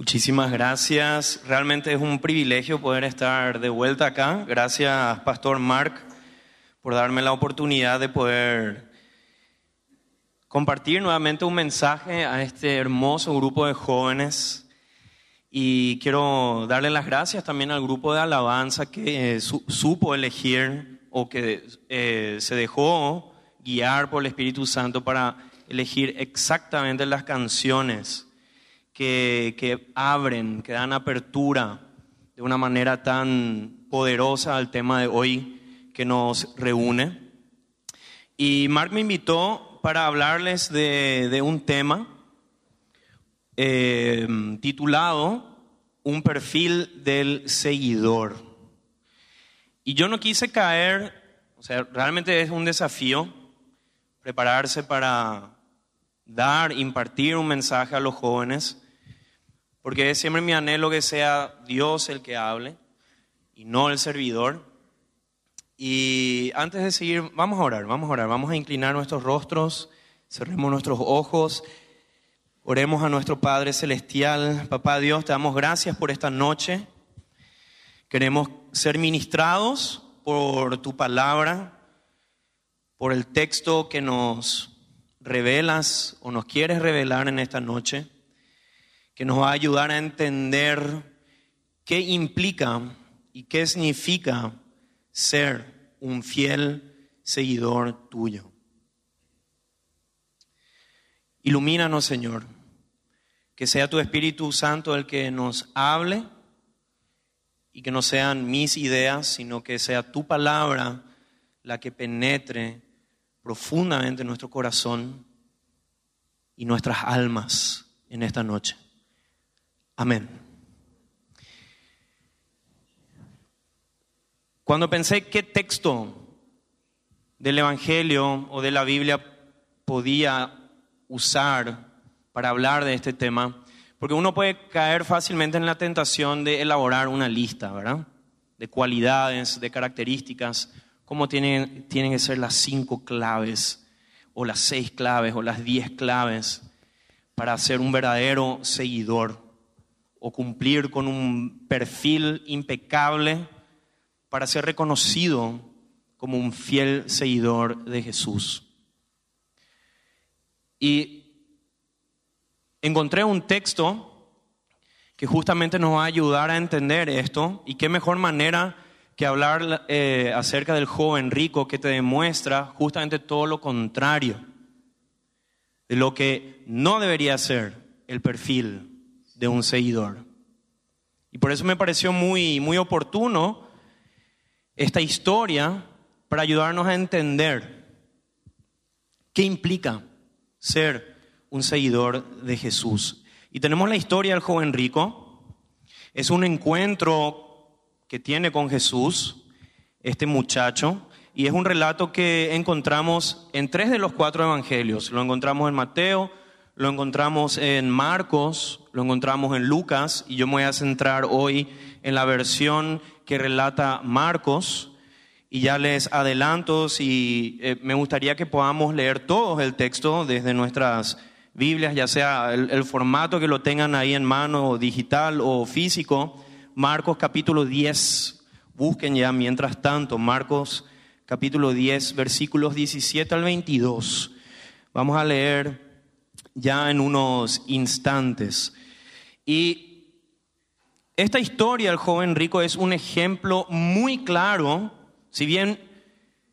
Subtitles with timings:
[0.00, 1.42] Muchísimas gracias.
[1.46, 4.46] Realmente es un privilegio poder estar de vuelta acá.
[4.48, 5.92] Gracias, Pastor Mark,
[6.80, 8.90] por darme la oportunidad de poder
[10.48, 14.66] compartir nuevamente un mensaje a este hermoso grupo de jóvenes.
[15.50, 21.28] Y quiero darle las gracias también al grupo de alabanza que eh, supo elegir o
[21.28, 25.36] que eh, se dejó guiar por el Espíritu Santo para
[25.68, 28.29] elegir exactamente las canciones
[29.00, 31.80] que, abren, que dan apertura
[32.36, 37.18] de una manera tan poderosa al tema de hoy que nos reúne.
[38.36, 42.08] Y Mark me invitó para hablarles de, un tema
[43.56, 44.28] eh,
[44.60, 45.46] titulado
[46.02, 48.36] Un perfil del seguidor.
[49.82, 51.14] Y yo no quise caer,
[51.56, 53.32] o sea, realmente es un desafío
[54.20, 55.56] prepararse para
[56.26, 58.79] dar, impartir un mensaje a los jóvenes
[59.82, 62.76] porque es siempre mi anhelo que sea Dios el que hable
[63.54, 64.64] y no el servidor.
[65.76, 69.88] Y antes de seguir, vamos a orar, vamos a orar, vamos a inclinar nuestros rostros,
[70.28, 71.64] cerremos nuestros ojos,
[72.62, 74.66] oremos a nuestro Padre Celestial.
[74.68, 76.86] Papá Dios, te damos gracias por esta noche.
[78.08, 81.78] Queremos ser ministrados por tu palabra,
[82.98, 84.76] por el texto que nos
[85.20, 88.06] revelas o nos quieres revelar en esta noche
[89.20, 91.02] que nos va a ayudar a entender
[91.84, 92.80] qué implica
[93.34, 94.54] y qué significa
[95.12, 98.50] ser un fiel seguidor tuyo.
[101.42, 102.46] Ilumínanos, Señor,
[103.54, 106.24] que sea tu Espíritu Santo el que nos hable
[107.74, 111.04] y que no sean mis ideas, sino que sea tu palabra
[111.62, 112.80] la que penetre
[113.42, 115.26] profundamente en nuestro corazón
[116.56, 118.78] y nuestras almas en esta noche.
[120.00, 120.30] Amén.
[124.64, 126.16] Cuando pensé qué texto
[127.38, 129.22] del Evangelio o de la Biblia
[129.84, 130.70] podía
[131.06, 131.84] usar
[132.32, 133.62] para hablar de este tema,
[133.98, 138.06] porque uno puede caer fácilmente en la tentación de elaborar una lista, ¿verdad?
[138.56, 140.72] De cualidades, de características,
[141.04, 143.86] cómo tienen, tienen que ser las cinco claves,
[144.32, 146.62] o las seis claves, o las diez claves
[147.34, 149.49] para ser un verdadero seguidor
[150.20, 153.48] o cumplir con un perfil impecable
[154.28, 155.60] para ser reconocido
[156.16, 158.66] como un fiel seguidor de Jesús.
[160.78, 161.24] Y
[162.82, 164.06] encontré un texto
[165.16, 168.76] que justamente nos va a ayudar a entender esto y qué mejor manera
[169.16, 174.42] que hablar eh, acerca del joven rico que te demuestra justamente todo lo contrario
[175.88, 178.89] de lo que no debería ser el perfil
[179.40, 180.18] de un seguidor.
[181.32, 183.66] Y por eso me pareció muy, muy oportuno
[184.76, 185.86] esta historia
[186.28, 187.88] para ayudarnos a entender
[189.32, 190.04] qué implica
[190.58, 191.16] ser
[191.48, 193.24] un seguidor de Jesús.
[193.50, 195.42] Y tenemos la historia del joven rico.
[196.12, 199.46] Es un encuentro que tiene con Jesús
[200.02, 205.10] este muchacho y es un relato que encontramos en tres de los cuatro evangelios.
[205.10, 206.30] Lo encontramos en Mateo,
[206.80, 211.68] lo encontramos en Marcos, lo encontramos en Lucas y yo me voy a centrar hoy
[212.02, 214.90] en la versión que relata Marcos
[215.50, 220.54] y ya les adelanto si eh, me gustaría que podamos leer todos el texto desde
[220.54, 221.18] nuestras
[221.52, 226.42] Biblias, ya sea el, el formato que lo tengan ahí en mano, digital o físico.
[226.74, 228.42] Marcos capítulo 10,
[228.74, 230.86] busquen ya mientras tanto, Marcos
[231.26, 234.30] capítulo 10, versículos 17 al 22.
[234.94, 235.89] Vamos a leer
[236.54, 238.72] ya en unos instantes.
[239.44, 239.90] Y
[241.16, 244.92] esta historia del joven rico es un ejemplo muy claro,
[245.30, 245.78] si bien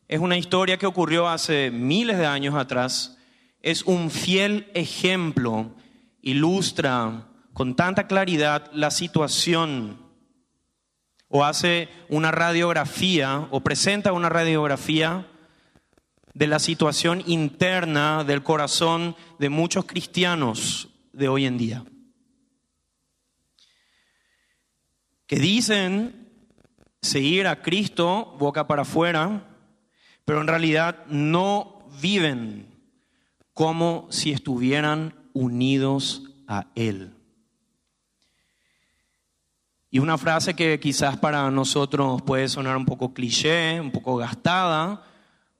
[0.08, 3.18] es una historia que ocurrió hace miles de años atrás,
[3.62, 5.72] es un fiel ejemplo,
[6.22, 9.98] ilustra con tanta claridad la situación
[11.30, 15.28] o hace una radiografía o presenta una radiografía
[16.38, 21.84] de la situación interna del corazón de muchos cristianos de hoy en día.
[25.26, 26.30] Que dicen
[27.02, 29.48] seguir a Cristo boca para afuera,
[30.26, 32.68] pero en realidad no viven
[33.54, 37.16] como si estuvieran unidos a Él.
[39.90, 45.02] Y una frase que quizás para nosotros puede sonar un poco cliché, un poco gastada,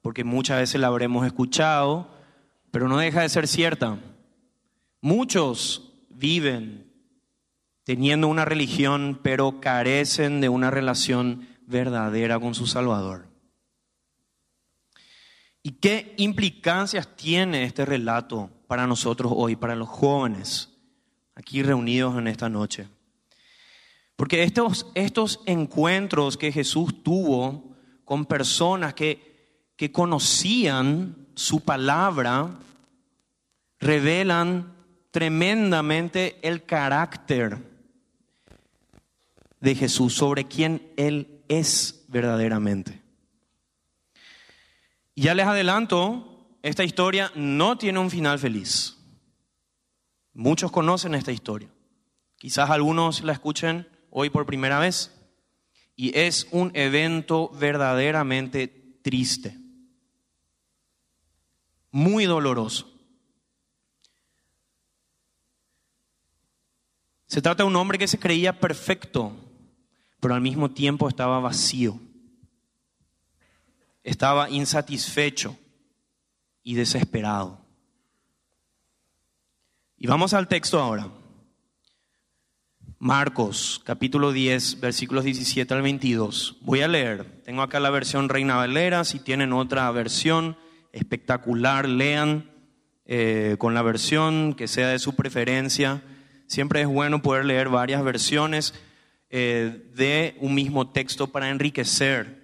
[0.02, 2.10] porque muchas veces la habremos escuchado,
[2.70, 3.98] pero no deja de ser cierta.
[5.00, 6.92] Muchos viven
[7.84, 13.28] teniendo una religión, pero carecen de una relación verdadera con su Salvador.
[15.62, 20.70] ¿Y qué implicancias tiene este relato para nosotros hoy, para los jóvenes
[21.34, 22.88] aquí reunidos en esta noche?
[24.16, 29.37] Porque estos, estos encuentros que Jesús tuvo con personas que,
[29.78, 32.58] que conocían su palabra,
[33.78, 34.74] revelan
[35.12, 37.58] tremendamente el carácter
[39.60, 43.00] de Jesús, sobre quién Él es verdaderamente.
[45.14, 48.96] Ya les adelanto, esta historia no tiene un final feliz.
[50.34, 51.68] Muchos conocen esta historia.
[52.36, 55.14] Quizás algunos la escuchen hoy por primera vez.
[55.94, 58.66] Y es un evento verdaderamente
[59.02, 59.67] triste.
[61.90, 62.92] Muy doloroso.
[67.26, 69.36] Se trata de un hombre que se creía perfecto,
[70.18, 72.00] pero al mismo tiempo estaba vacío.
[74.02, 75.56] Estaba insatisfecho
[76.62, 77.60] y desesperado.
[79.98, 81.08] Y vamos al texto ahora.
[82.98, 86.56] Marcos, capítulo 10, versículos 17 al 22.
[86.62, 87.42] Voy a leer.
[87.44, 89.04] Tengo acá la versión Reina Valera.
[89.04, 90.56] Si tienen otra versión
[90.98, 92.50] espectacular, lean
[93.06, 96.02] eh, con la versión que sea de su preferencia.
[96.46, 98.74] Siempre es bueno poder leer varias versiones
[99.30, 102.38] eh, de un mismo texto para enriquecer.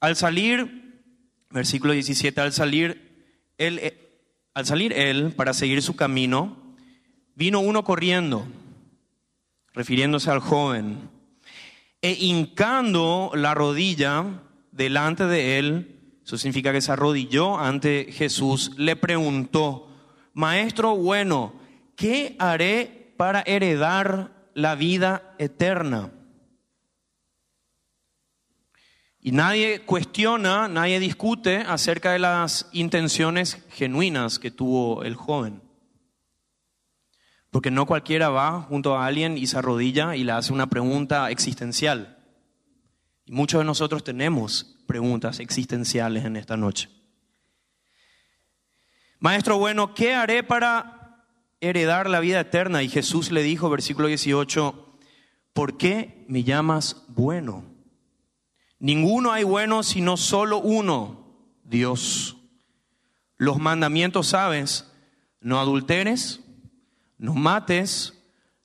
[0.00, 1.02] Al salir,
[1.50, 3.26] versículo 17, al salir
[3.58, 4.22] él, eh,
[4.54, 6.56] al salir él para seguir su camino,
[7.34, 8.46] vino uno corriendo,
[9.72, 11.08] refiriéndose al joven,
[12.02, 14.42] e hincando la rodilla
[14.72, 15.97] delante de él,
[16.28, 19.88] eso significa que se arrodilló ante Jesús, le preguntó,
[20.34, 21.54] Maestro bueno,
[21.96, 26.12] ¿qué haré para heredar la vida eterna.
[29.20, 35.62] Y nadie cuestiona, nadie discute acerca de las intenciones genuinas que tuvo el joven.
[37.50, 41.30] Porque no cualquiera va junto a alguien y se arrodilla y le hace una pregunta
[41.30, 42.18] existencial.
[43.24, 46.88] Y muchos de nosotros tenemos preguntas existenciales en esta noche.
[49.20, 50.98] Maestro bueno, ¿qué haré para
[51.60, 52.82] heredar la vida eterna.
[52.82, 54.98] Y Jesús le dijo, versículo 18,
[55.52, 57.64] ¿por qué me llamas bueno?
[58.78, 62.36] Ninguno hay bueno sino solo uno, Dios.
[63.36, 64.90] Los mandamientos sabes,
[65.40, 66.40] no adulteres,
[67.18, 68.14] no mates,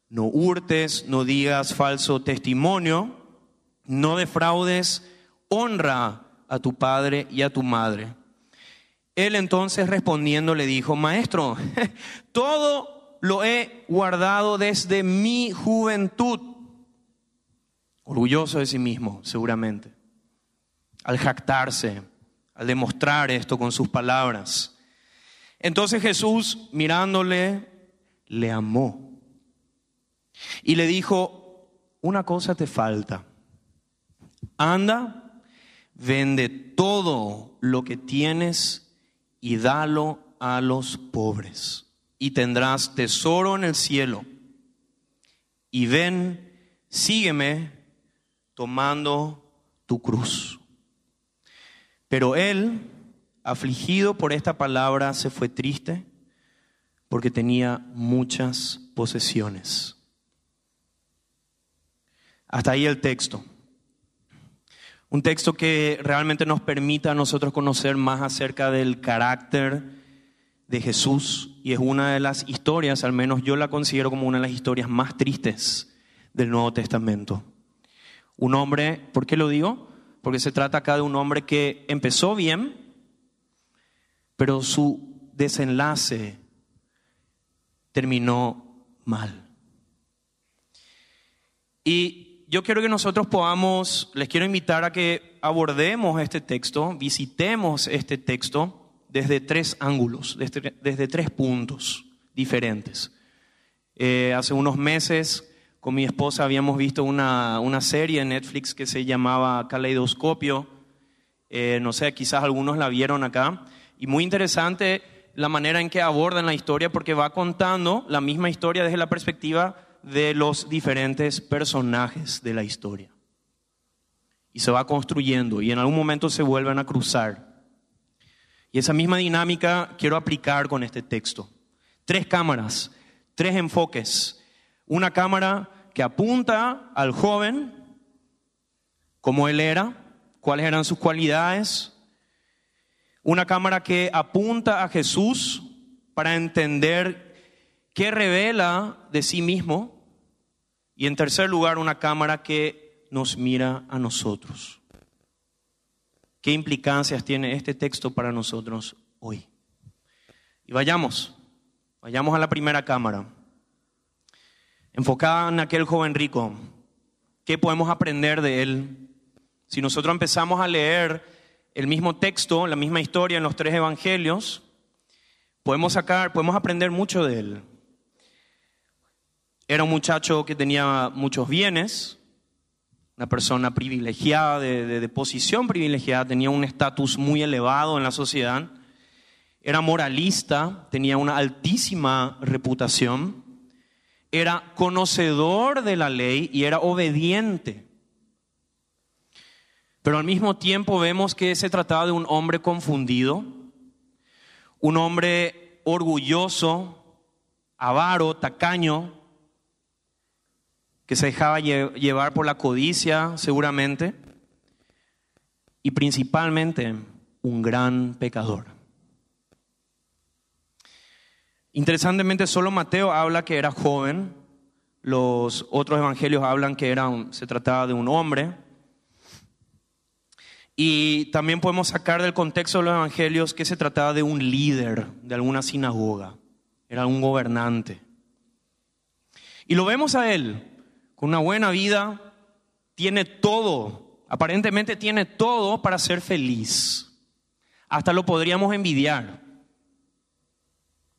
[0.09, 3.17] no hurtes, no digas falso testimonio,
[3.85, 5.09] no defraudes,
[5.53, 8.13] honra a tu padre y a tu madre.
[9.15, 11.55] Él entonces respondiendo le dijo, maestro,
[12.31, 16.39] todo lo he guardado desde mi juventud.
[18.03, 19.93] Orgulloso de sí mismo, seguramente.
[21.03, 22.01] Al jactarse,
[22.55, 24.75] al demostrar esto con sus palabras.
[25.59, 27.69] Entonces Jesús, mirándole,
[28.27, 29.19] le amó.
[30.63, 31.69] Y le dijo,
[32.01, 33.23] una cosa te falta.
[34.57, 35.22] Anda,
[35.95, 38.91] vende todo lo que tienes
[39.39, 41.85] y dalo a los pobres,
[42.19, 44.25] y tendrás tesoro en el cielo.
[45.71, 47.71] Y ven, sígueme
[48.53, 49.51] tomando
[49.85, 50.59] tu cruz.
[52.07, 52.81] Pero él,
[53.43, 56.05] afligido por esta palabra, se fue triste
[57.09, 59.97] porque tenía muchas posesiones.
[62.47, 63.43] Hasta ahí el texto.
[65.13, 69.83] Un texto que realmente nos permita a nosotros conocer más acerca del carácter
[70.67, 74.39] de Jesús y es una de las historias, al menos yo la considero como una
[74.39, 75.95] de las historias más tristes
[76.33, 77.43] del Nuevo Testamento.
[78.37, 79.87] Un hombre, ¿por qué lo digo?
[80.23, 82.75] Porque se trata acá de un hombre que empezó bien,
[84.35, 86.39] pero su desenlace
[87.91, 89.47] terminó mal.
[91.83, 97.87] Y yo quiero que nosotros podamos, les quiero invitar a que abordemos este texto, visitemos
[97.87, 103.11] este texto desde tres ángulos, desde, tres puntos diferentes.
[103.95, 109.05] Eh, hace unos meses con mi esposa habíamos visto una, serie en Netflix que se
[109.05, 110.67] llamaba Caleidoscopio.
[111.49, 113.65] Eh, no sé, quizás algunos la vieron acá.
[113.97, 115.01] Y muy interesante
[115.35, 119.09] la manera en que abordan la historia porque va contando la misma historia desde la
[119.09, 123.09] perspectiva de los diferentes personajes de la historia.
[124.51, 127.53] Y se va construyendo y en algún momento se vuelven a cruzar.
[128.71, 131.49] Y esa misma dinámica quiero aplicar con este texto.
[132.05, 132.91] Tres cámaras,
[133.35, 134.39] tres enfoques
[134.85, 137.73] Una cámara que apunta al joven,
[139.21, 139.95] cómo él era,
[140.41, 141.93] cuáles eran sus cualidades.
[143.23, 145.63] Una cámara que apunta a Jesús
[146.13, 147.33] para entender
[147.93, 150.03] qué revela de sí mismo.
[150.95, 154.81] Y en tercer lugar, una cámara que nos mira a nosotros.
[156.41, 159.47] ¿Qué implicancias tiene este texto para nosotros hoy?
[160.65, 161.33] Y vayamos,
[162.01, 163.25] vayamos a la primera cámara.
[164.91, 166.53] Enfocada en aquel joven rico,
[167.45, 169.09] ¿qué podemos aprender de él?
[169.67, 171.23] Si nosotros empezamos a leer
[171.73, 174.63] el mismo texto, la misma historia en los tres evangelios,
[175.63, 177.61] podemos sacar, podemos aprender mucho de él.
[179.73, 182.19] Era un muchacho que tenía muchos bienes,
[183.17, 188.69] una persona privilegiada, de, de posición privilegiada, tenía un estatus muy elevado en la sociedad,
[189.61, 193.43] era moralista, tenía una altísima reputación,
[194.31, 197.87] era conocedor de la ley y era obediente.
[200.03, 203.43] Pero al mismo tiempo vemos que se trataba de un hombre confundido,
[204.79, 207.03] un hombre orgulloso,
[207.79, 209.22] avaro, tacaño,
[211.05, 214.13] que se dejaba llevar por la codicia seguramente,
[215.81, 216.95] y principalmente
[217.41, 218.65] un gran pecador.
[221.73, 224.33] Interesantemente, solo Mateo habla que era joven,
[225.01, 228.55] los otros evangelios hablan que era se trataba de un hombre,
[230.75, 235.07] y también podemos sacar del contexto de los evangelios que se trataba de un líder
[235.21, 236.35] de alguna sinagoga,
[236.89, 238.01] era un gobernante.
[239.67, 240.72] Y lo vemos a él,
[241.23, 242.19] una buena vida,
[242.95, 247.13] tiene todo, aparentemente tiene todo para ser feliz.
[247.87, 249.39] Hasta lo podríamos envidiar.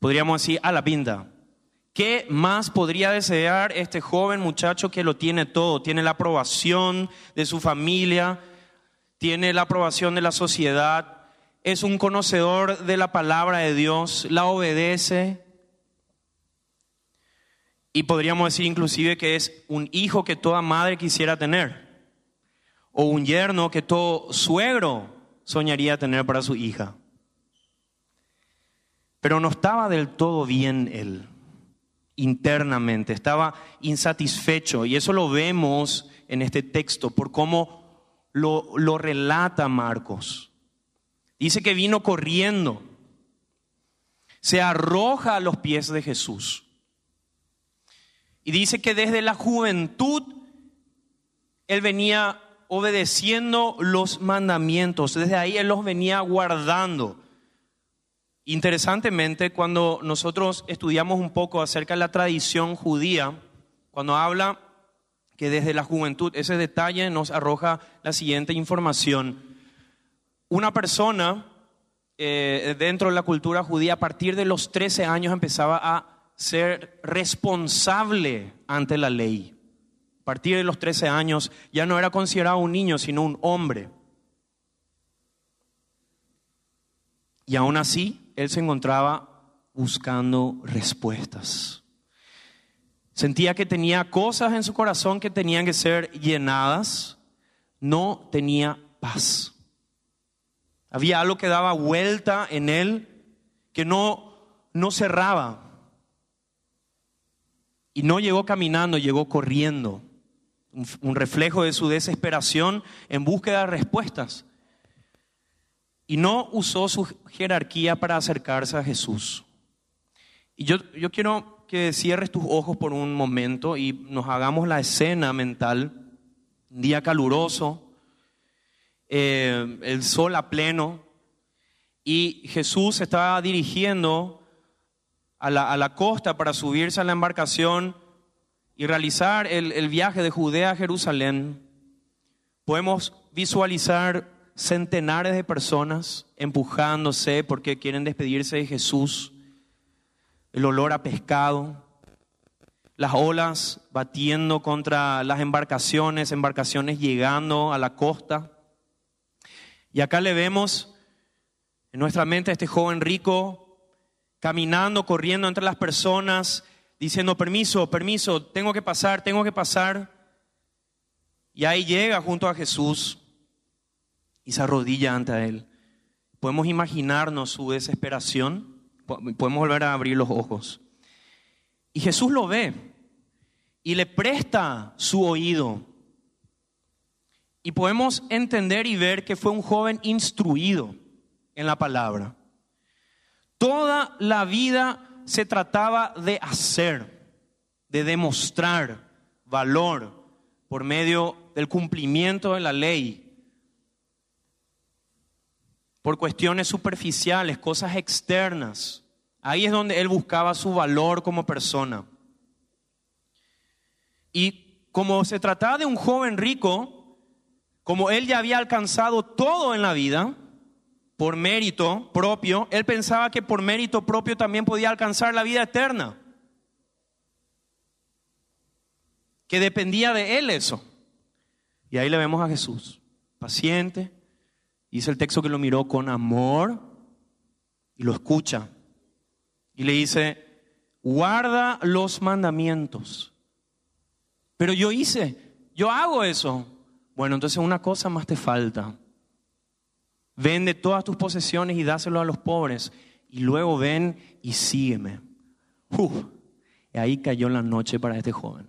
[0.01, 1.29] Podríamos decir, a la pinta.
[1.95, 5.81] ¿Qué más podría desear este joven muchacho que lo tiene todo?
[5.81, 8.41] Tiene la aprobación de su familia,
[9.17, 11.29] tiene la aprobación de la sociedad,
[11.63, 15.44] es un conocedor de la palabra de Dios, la obedece.
[17.97, 22.05] Y podríamos decir inclusive que es un hijo que toda madre quisiera tener,
[22.93, 26.97] o un yerno que todo suegro soñaría tener para su hija.
[29.21, 31.29] Pero no estaba del todo bien él,
[32.17, 37.85] internamente, estaba insatisfecho, y eso lo vemos en este texto, por cómo
[38.33, 40.51] lo, relata Marcos.
[41.39, 42.83] Dice que vino corriendo,
[44.41, 46.65] se arroja a los pies de Jesús.
[48.45, 50.23] Y dice que desde la juventud
[51.67, 57.17] él venía obedeciendo los mandamientos, desde ahí él los venía guardando.
[58.45, 63.41] Interesantemente, cuando nosotros estudiamos un poco acerca de la tradición judía,
[63.91, 64.59] cuando habla
[65.37, 69.43] que desde la juventud, ese detalle nos arroja la siguiente información.
[70.49, 71.47] Una persona
[72.19, 77.01] eh, dentro de la cultura judía a partir de los 13 años empezaba a ser
[77.03, 79.57] responsable ante la ley.
[80.21, 83.91] A partir de los 13 años ya no era considerado un niño, sino un hombre.
[87.47, 89.29] Y aún así, él se encontraba
[89.75, 91.83] buscando respuestas.
[93.13, 97.19] Sentía que tenía cosas en su corazón que tenían que ser llenadas.
[97.81, 99.53] No tenía paz.
[100.91, 103.09] Había algo que daba vuelta en él
[103.73, 104.39] que no,
[104.73, 105.64] no cerraba.
[107.95, 110.03] Y no llegó caminando, llegó corriendo.
[111.01, 114.45] Un, reflejo de su desesperación en búsqueda de respuestas.
[116.09, 119.45] Y no usó su jerarquía para acercarse a Jesús.
[120.57, 124.81] Y yo, yo quiero que cierres tus ojos por un momento y nos hagamos la
[124.81, 125.93] escena mental.
[126.71, 127.85] Un día caluroso,
[129.09, 131.05] eh, el sol a pleno,
[132.03, 134.44] y Jesús estaba dirigiendo
[135.45, 137.95] a la, costa para subirse a la embarcación
[138.77, 141.61] y realizar el, el viaje de Judea a Jerusalén.
[142.65, 149.33] Podemos visualizar centenares de personas empujándose porque quieren despedirse de Jesús
[150.53, 151.85] el olor a pescado,
[152.97, 158.51] las olas batiendo contra las embarcaciones, embarcaciones llegando a la costa.
[159.93, 160.95] Y acá le vemos
[161.93, 163.64] en nuestra mente a este joven rico
[164.45, 166.65] caminando, corriendo entre las personas,
[167.01, 170.13] diciendo, permiso, permiso, tengo que pasar, tengo que pasar.
[171.55, 173.17] Y ahí llega junto a Jesús
[174.45, 175.67] y se arrodilla ante él.
[176.41, 178.75] Podemos imaginarnos su desesperación
[179.07, 180.83] Podemos volver a abrir los ojos.
[181.95, 182.93] Y Jesús lo ve.
[183.83, 185.87] y le presta su oído.
[187.63, 190.95] Y podemos entender y ver que fue un joven instruido
[191.55, 192.37] en la palabra.
[193.59, 197.39] Toda la vida se trataba de hacer,
[197.89, 199.11] de demostrar
[199.45, 200.25] valor
[200.69, 203.21] por medio del cumplimiento de la ley,
[206.03, 209.05] por cuestiones superficiales, cosas externas.
[209.41, 212.05] Ahí es donde él buscaba su valor como persona.
[214.33, 217.19] Y como se trataba de un joven rico,
[217.83, 220.35] como él ya había alcanzado todo en la vida,
[221.17, 226.19] por mérito propio, él pensaba que por mérito propio también podía alcanzar la vida eterna.
[229.47, 230.83] Que dependía de él eso.
[231.91, 233.01] Y ahí le vemos a Jesús,
[233.39, 234.11] paciente.
[234.91, 236.81] Dice el texto que lo miró con amor
[237.97, 238.69] y lo escucha.
[239.75, 240.45] Y le dice,
[241.03, 243.33] guarda los mandamientos.
[244.57, 246.67] Pero yo hice, yo hago eso.
[247.15, 248.97] Bueno, entonces una cosa más te falta.
[250.37, 252.93] Vende todas tus posesiones y dáselo a los pobres.
[253.29, 255.21] Y luego ven y sígueme.
[256.93, 258.69] y ahí cayó la noche para este joven.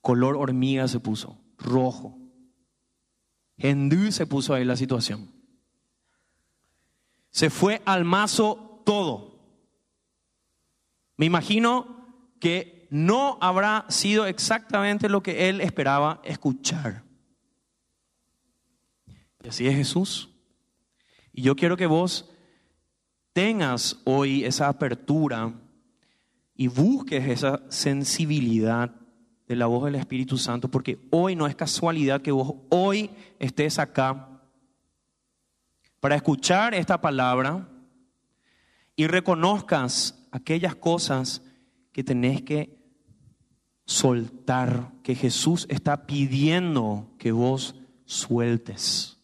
[0.00, 2.18] Color hormiga se puso, rojo.
[3.58, 5.30] Hendú se puso ahí la situación.
[7.30, 9.38] Se fue al mazo todo.
[11.16, 12.06] Me imagino
[12.40, 17.04] que no habrá sido exactamente lo que él esperaba escuchar.
[19.42, 20.30] Y así es Jesús.
[21.32, 22.30] Y yo quiero que vos
[23.32, 25.52] tengas hoy esa apertura
[26.54, 28.94] y busques esa sensibilidad
[29.46, 33.78] de la voz del Espíritu Santo, porque hoy no es casualidad que vos hoy estés
[33.78, 34.42] acá
[36.00, 37.68] para escuchar esta palabra
[38.96, 41.42] y reconozcas aquellas cosas
[41.92, 42.78] que tenés que
[43.86, 47.74] soltar, que Jesús está pidiendo que vos
[48.04, 49.19] sueltes.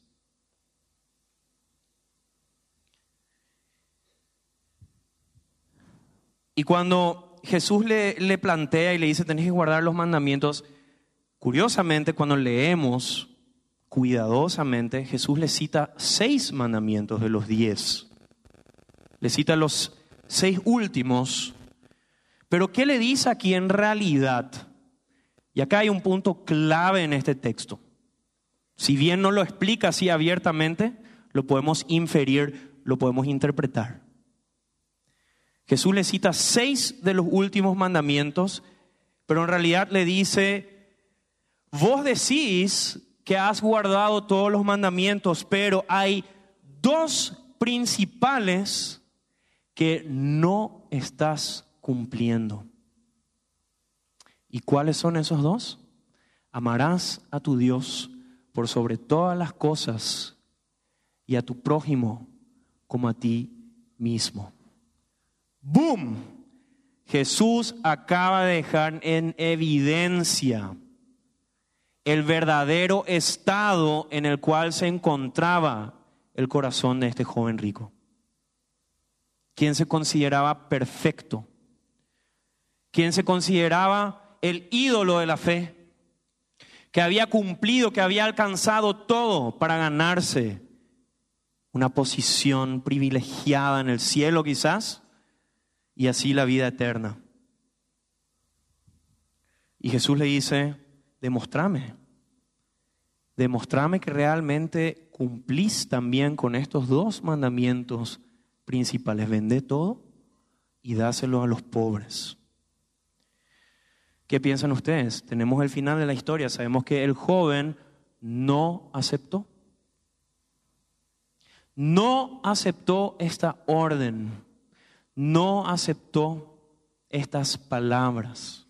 [6.57, 10.65] Y cuando Jesús le, le, plantea y le dice, tenés que guardar los mandamientos,
[11.39, 13.29] curiosamente cuando leemos
[13.91, 18.09] cuidadosamente, Jesús le cita seis mandamientos de los diez.
[19.21, 21.55] Le cita los seis últimos.
[22.49, 24.51] Pero ¿qué le dice aquí en realidad?
[25.53, 27.81] Y acá hay un punto clave en este texto.
[28.77, 30.97] Si bien no lo explica así abiertamente,
[31.33, 34.06] lo podemos inferir, lo podemos interpretar.
[35.67, 38.63] Jesús le cita seis de los últimos mandamientos,
[39.27, 40.95] pero en realidad le dice,
[41.73, 46.25] vos decís que has guardado todos los mandamientos, pero hay
[46.81, 49.03] dos principales
[49.75, 52.65] que no estás cumpliendo.
[54.49, 55.81] ¿Y cuáles son esos dos?
[56.53, 58.11] Amarás a tu Dios
[58.53, 60.37] por sobre todas las cosas
[61.27, 62.29] y a tu prójimo
[62.87, 63.51] como a ti
[63.99, 64.56] mismo.
[65.69, 66.17] ¡Boom!
[67.07, 70.77] Jesús acaba de dejar en evidencia
[72.05, 75.95] el verdadero estado en el cual se encontraba
[76.35, 77.93] el corazón de este joven rico.
[79.57, 81.49] Quien se consideraba perfecto,
[82.93, 85.91] quien se consideraba el ídolo de la fe,
[86.93, 90.63] que había cumplido, que había alcanzado todo para ganarse
[91.73, 95.03] una posición privilegiada en el cielo quizás,
[95.97, 97.19] y así la vida eterna.
[99.81, 100.77] Y Jesús le dice,
[101.21, 101.95] demostrame,
[103.37, 108.21] demostrame que realmente cumplís también con estos dos mandamientos
[108.67, 109.29] principales.
[109.29, 110.03] Vende todo
[110.83, 112.37] y dáselo a los pobres.
[114.27, 115.25] ¿Qué piensan ustedes?
[115.25, 116.49] Tenemos el final de la historia.
[116.49, 117.77] Sabemos que el joven
[118.21, 119.47] no aceptó.
[121.75, 124.46] No aceptó esta orden
[125.17, 126.61] no aceptó
[127.09, 128.67] estas palabras.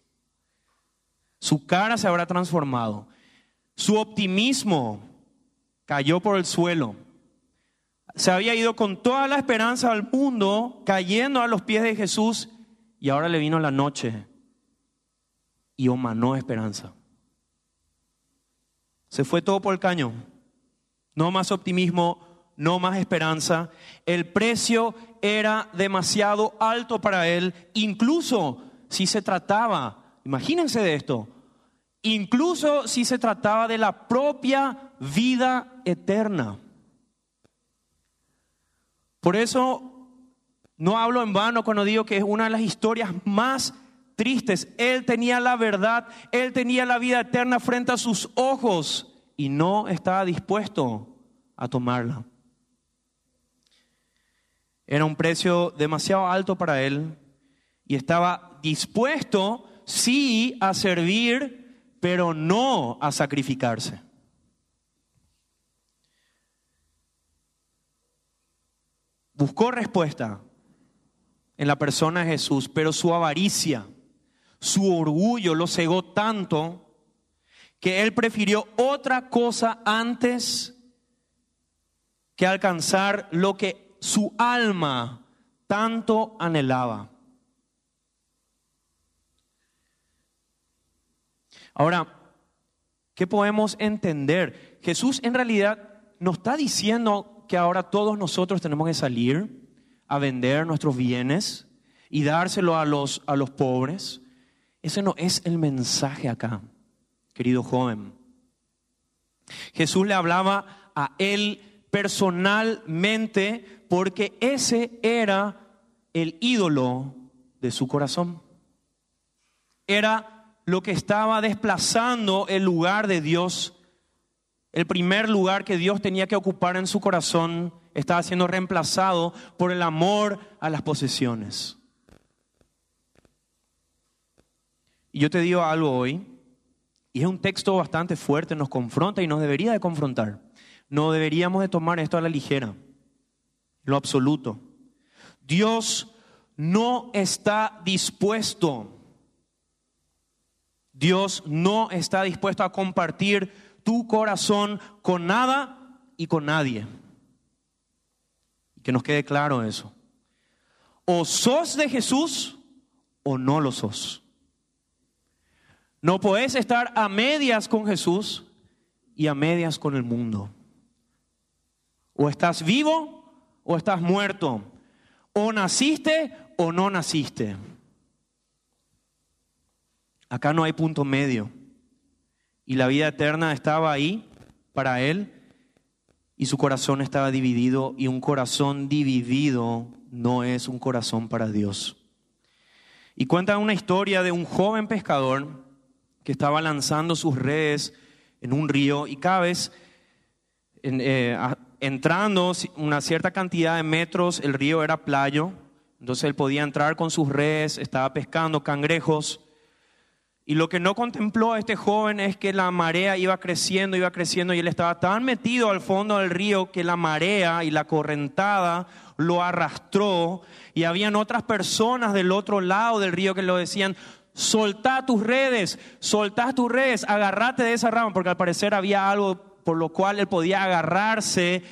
[1.39, 3.07] Su cara se habrá transformado.
[3.75, 5.01] Su optimismo
[5.85, 6.95] cayó por el suelo.
[8.15, 12.49] Se había ido con toda la esperanza al mundo, cayendo a los pies de Jesús,
[12.99, 14.27] y ahora le vino la noche
[15.77, 16.95] y omanó esperanza.
[19.09, 20.13] Se fue todo por el caño.
[21.15, 22.26] No más optimismo,
[22.57, 23.71] no más esperanza.
[24.07, 31.29] El precio era demasiado alto para él, incluso si se trataba, imagínense de esto,
[32.03, 36.59] incluso si se trataba de la propia vida eterna.
[39.21, 39.93] Por eso
[40.77, 43.75] no hablo en vano cuando digo que es una de las historias más
[44.15, 44.69] tristes.
[44.79, 49.89] Él tenía la verdad, él tenía la vida eterna frente a sus ojos y no
[49.89, 51.09] estaba dispuesto
[51.57, 52.25] a tomarla.
[54.87, 57.19] Era un precio demasiado alto para él
[57.85, 64.01] y estaba dispuesto, sí, a servir, pero no a sacrificarse.
[69.33, 70.41] Buscó respuesta
[71.57, 73.87] en la persona de Jesús, pero su avaricia,
[74.61, 76.87] su orgullo lo cegó tanto
[77.81, 80.75] que él prefirió otra cosa antes
[82.35, 85.27] que alcanzar lo que su alma
[85.67, 87.11] tanto anhelaba.
[91.75, 92.07] Ahora,
[93.17, 94.79] ¿qué podemos entender?
[94.81, 99.69] Jesús en realidad no está diciendo que ahora todos nosotros tenemos que salir
[100.07, 101.67] a vender nuestros bienes
[102.09, 104.21] y dárselo a los, a los pobres.
[104.83, 106.63] Ese no es el mensaje acá,
[107.35, 108.15] querido joven.
[109.75, 111.61] Jesús le hablaba a él
[111.97, 115.67] personalmente porque ese era
[116.13, 117.15] el ídolo
[117.63, 118.43] de su corazón.
[119.87, 123.81] Era lo que estaba desplazando el lugar de Dios.
[124.73, 129.73] El primer lugar que Dios tenía que ocupar en su corazón estaba siendo reemplazado por
[129.73, 131.79] el amor a las posesiones.
[135.13, 136.27] Y yo te digo algo hoy,
[137.15, 140.46] y es un texto bastante fuerte, nos confronta y nos debería de confrontar.
[140.89, 142.75] No deberíamos de tomar esto a la ligera,
[143.83, 144.61] lo absoluto.
[145.43, 146.13] Dios
[146.57, 148.91] no está dispuesto,
[150.93, 156.87] Dios no está dispuesto a compartir tu corazón con nada y con nadie.
[158.83, 159.93] Que nos quede claro eso.
[161.05, 162.59] O sos de Jesús
[163.23, 164.23] o no lo sos.
[166.01, 168.45] No puedes estar a medias con Jesús
[169.17, 170.51] y a medias con el mundo.
[172.17, 173.25] O estás vivo
[173.65, 174.63] o estás muerto.
[175.33, 177.57] O naciste o no naciste.
[180.29, 181.51] Acá no hay punto medio.
[182.65, 184.29] Y la vida eterna estaba ahí
[184.73, 185.33] para él
[186.37, 191.97] y su corazón estaba dividido y un corazón dividido no es un corazón para Dios.
[193.15, 195.65] Y cuenta una historia de un joven pescador
[196.25, 197.95] que estaba lanzando sus redes
[198.41, 199.73] en un río y cada vez
[200.83, 201.39] eh,
[201.87, 205.53] entrando una cierta cantidad de metros el río era playo,
[206.01, 209.41] entonces él podía entrar con sus redes, estaba pescando cangrejos.
[210.45, 214.55] Y lo que no contempló este joven es que la marea iba creciendo, iba creciendo
[214.55, 218.87] y él estaba tan metido al fondo del río que la marea y la correntada
[219.17, 220.43] lo arrastró
[220.75, 223.97] y habían otras personas del otro lado del río que lo decían,
[224.35, 229.56] soltá tus redes, soltá tus redes, agárrate de esa rama, porque al parecer había algo
[229.67, 231.65] por lo cual él podía agarrarse,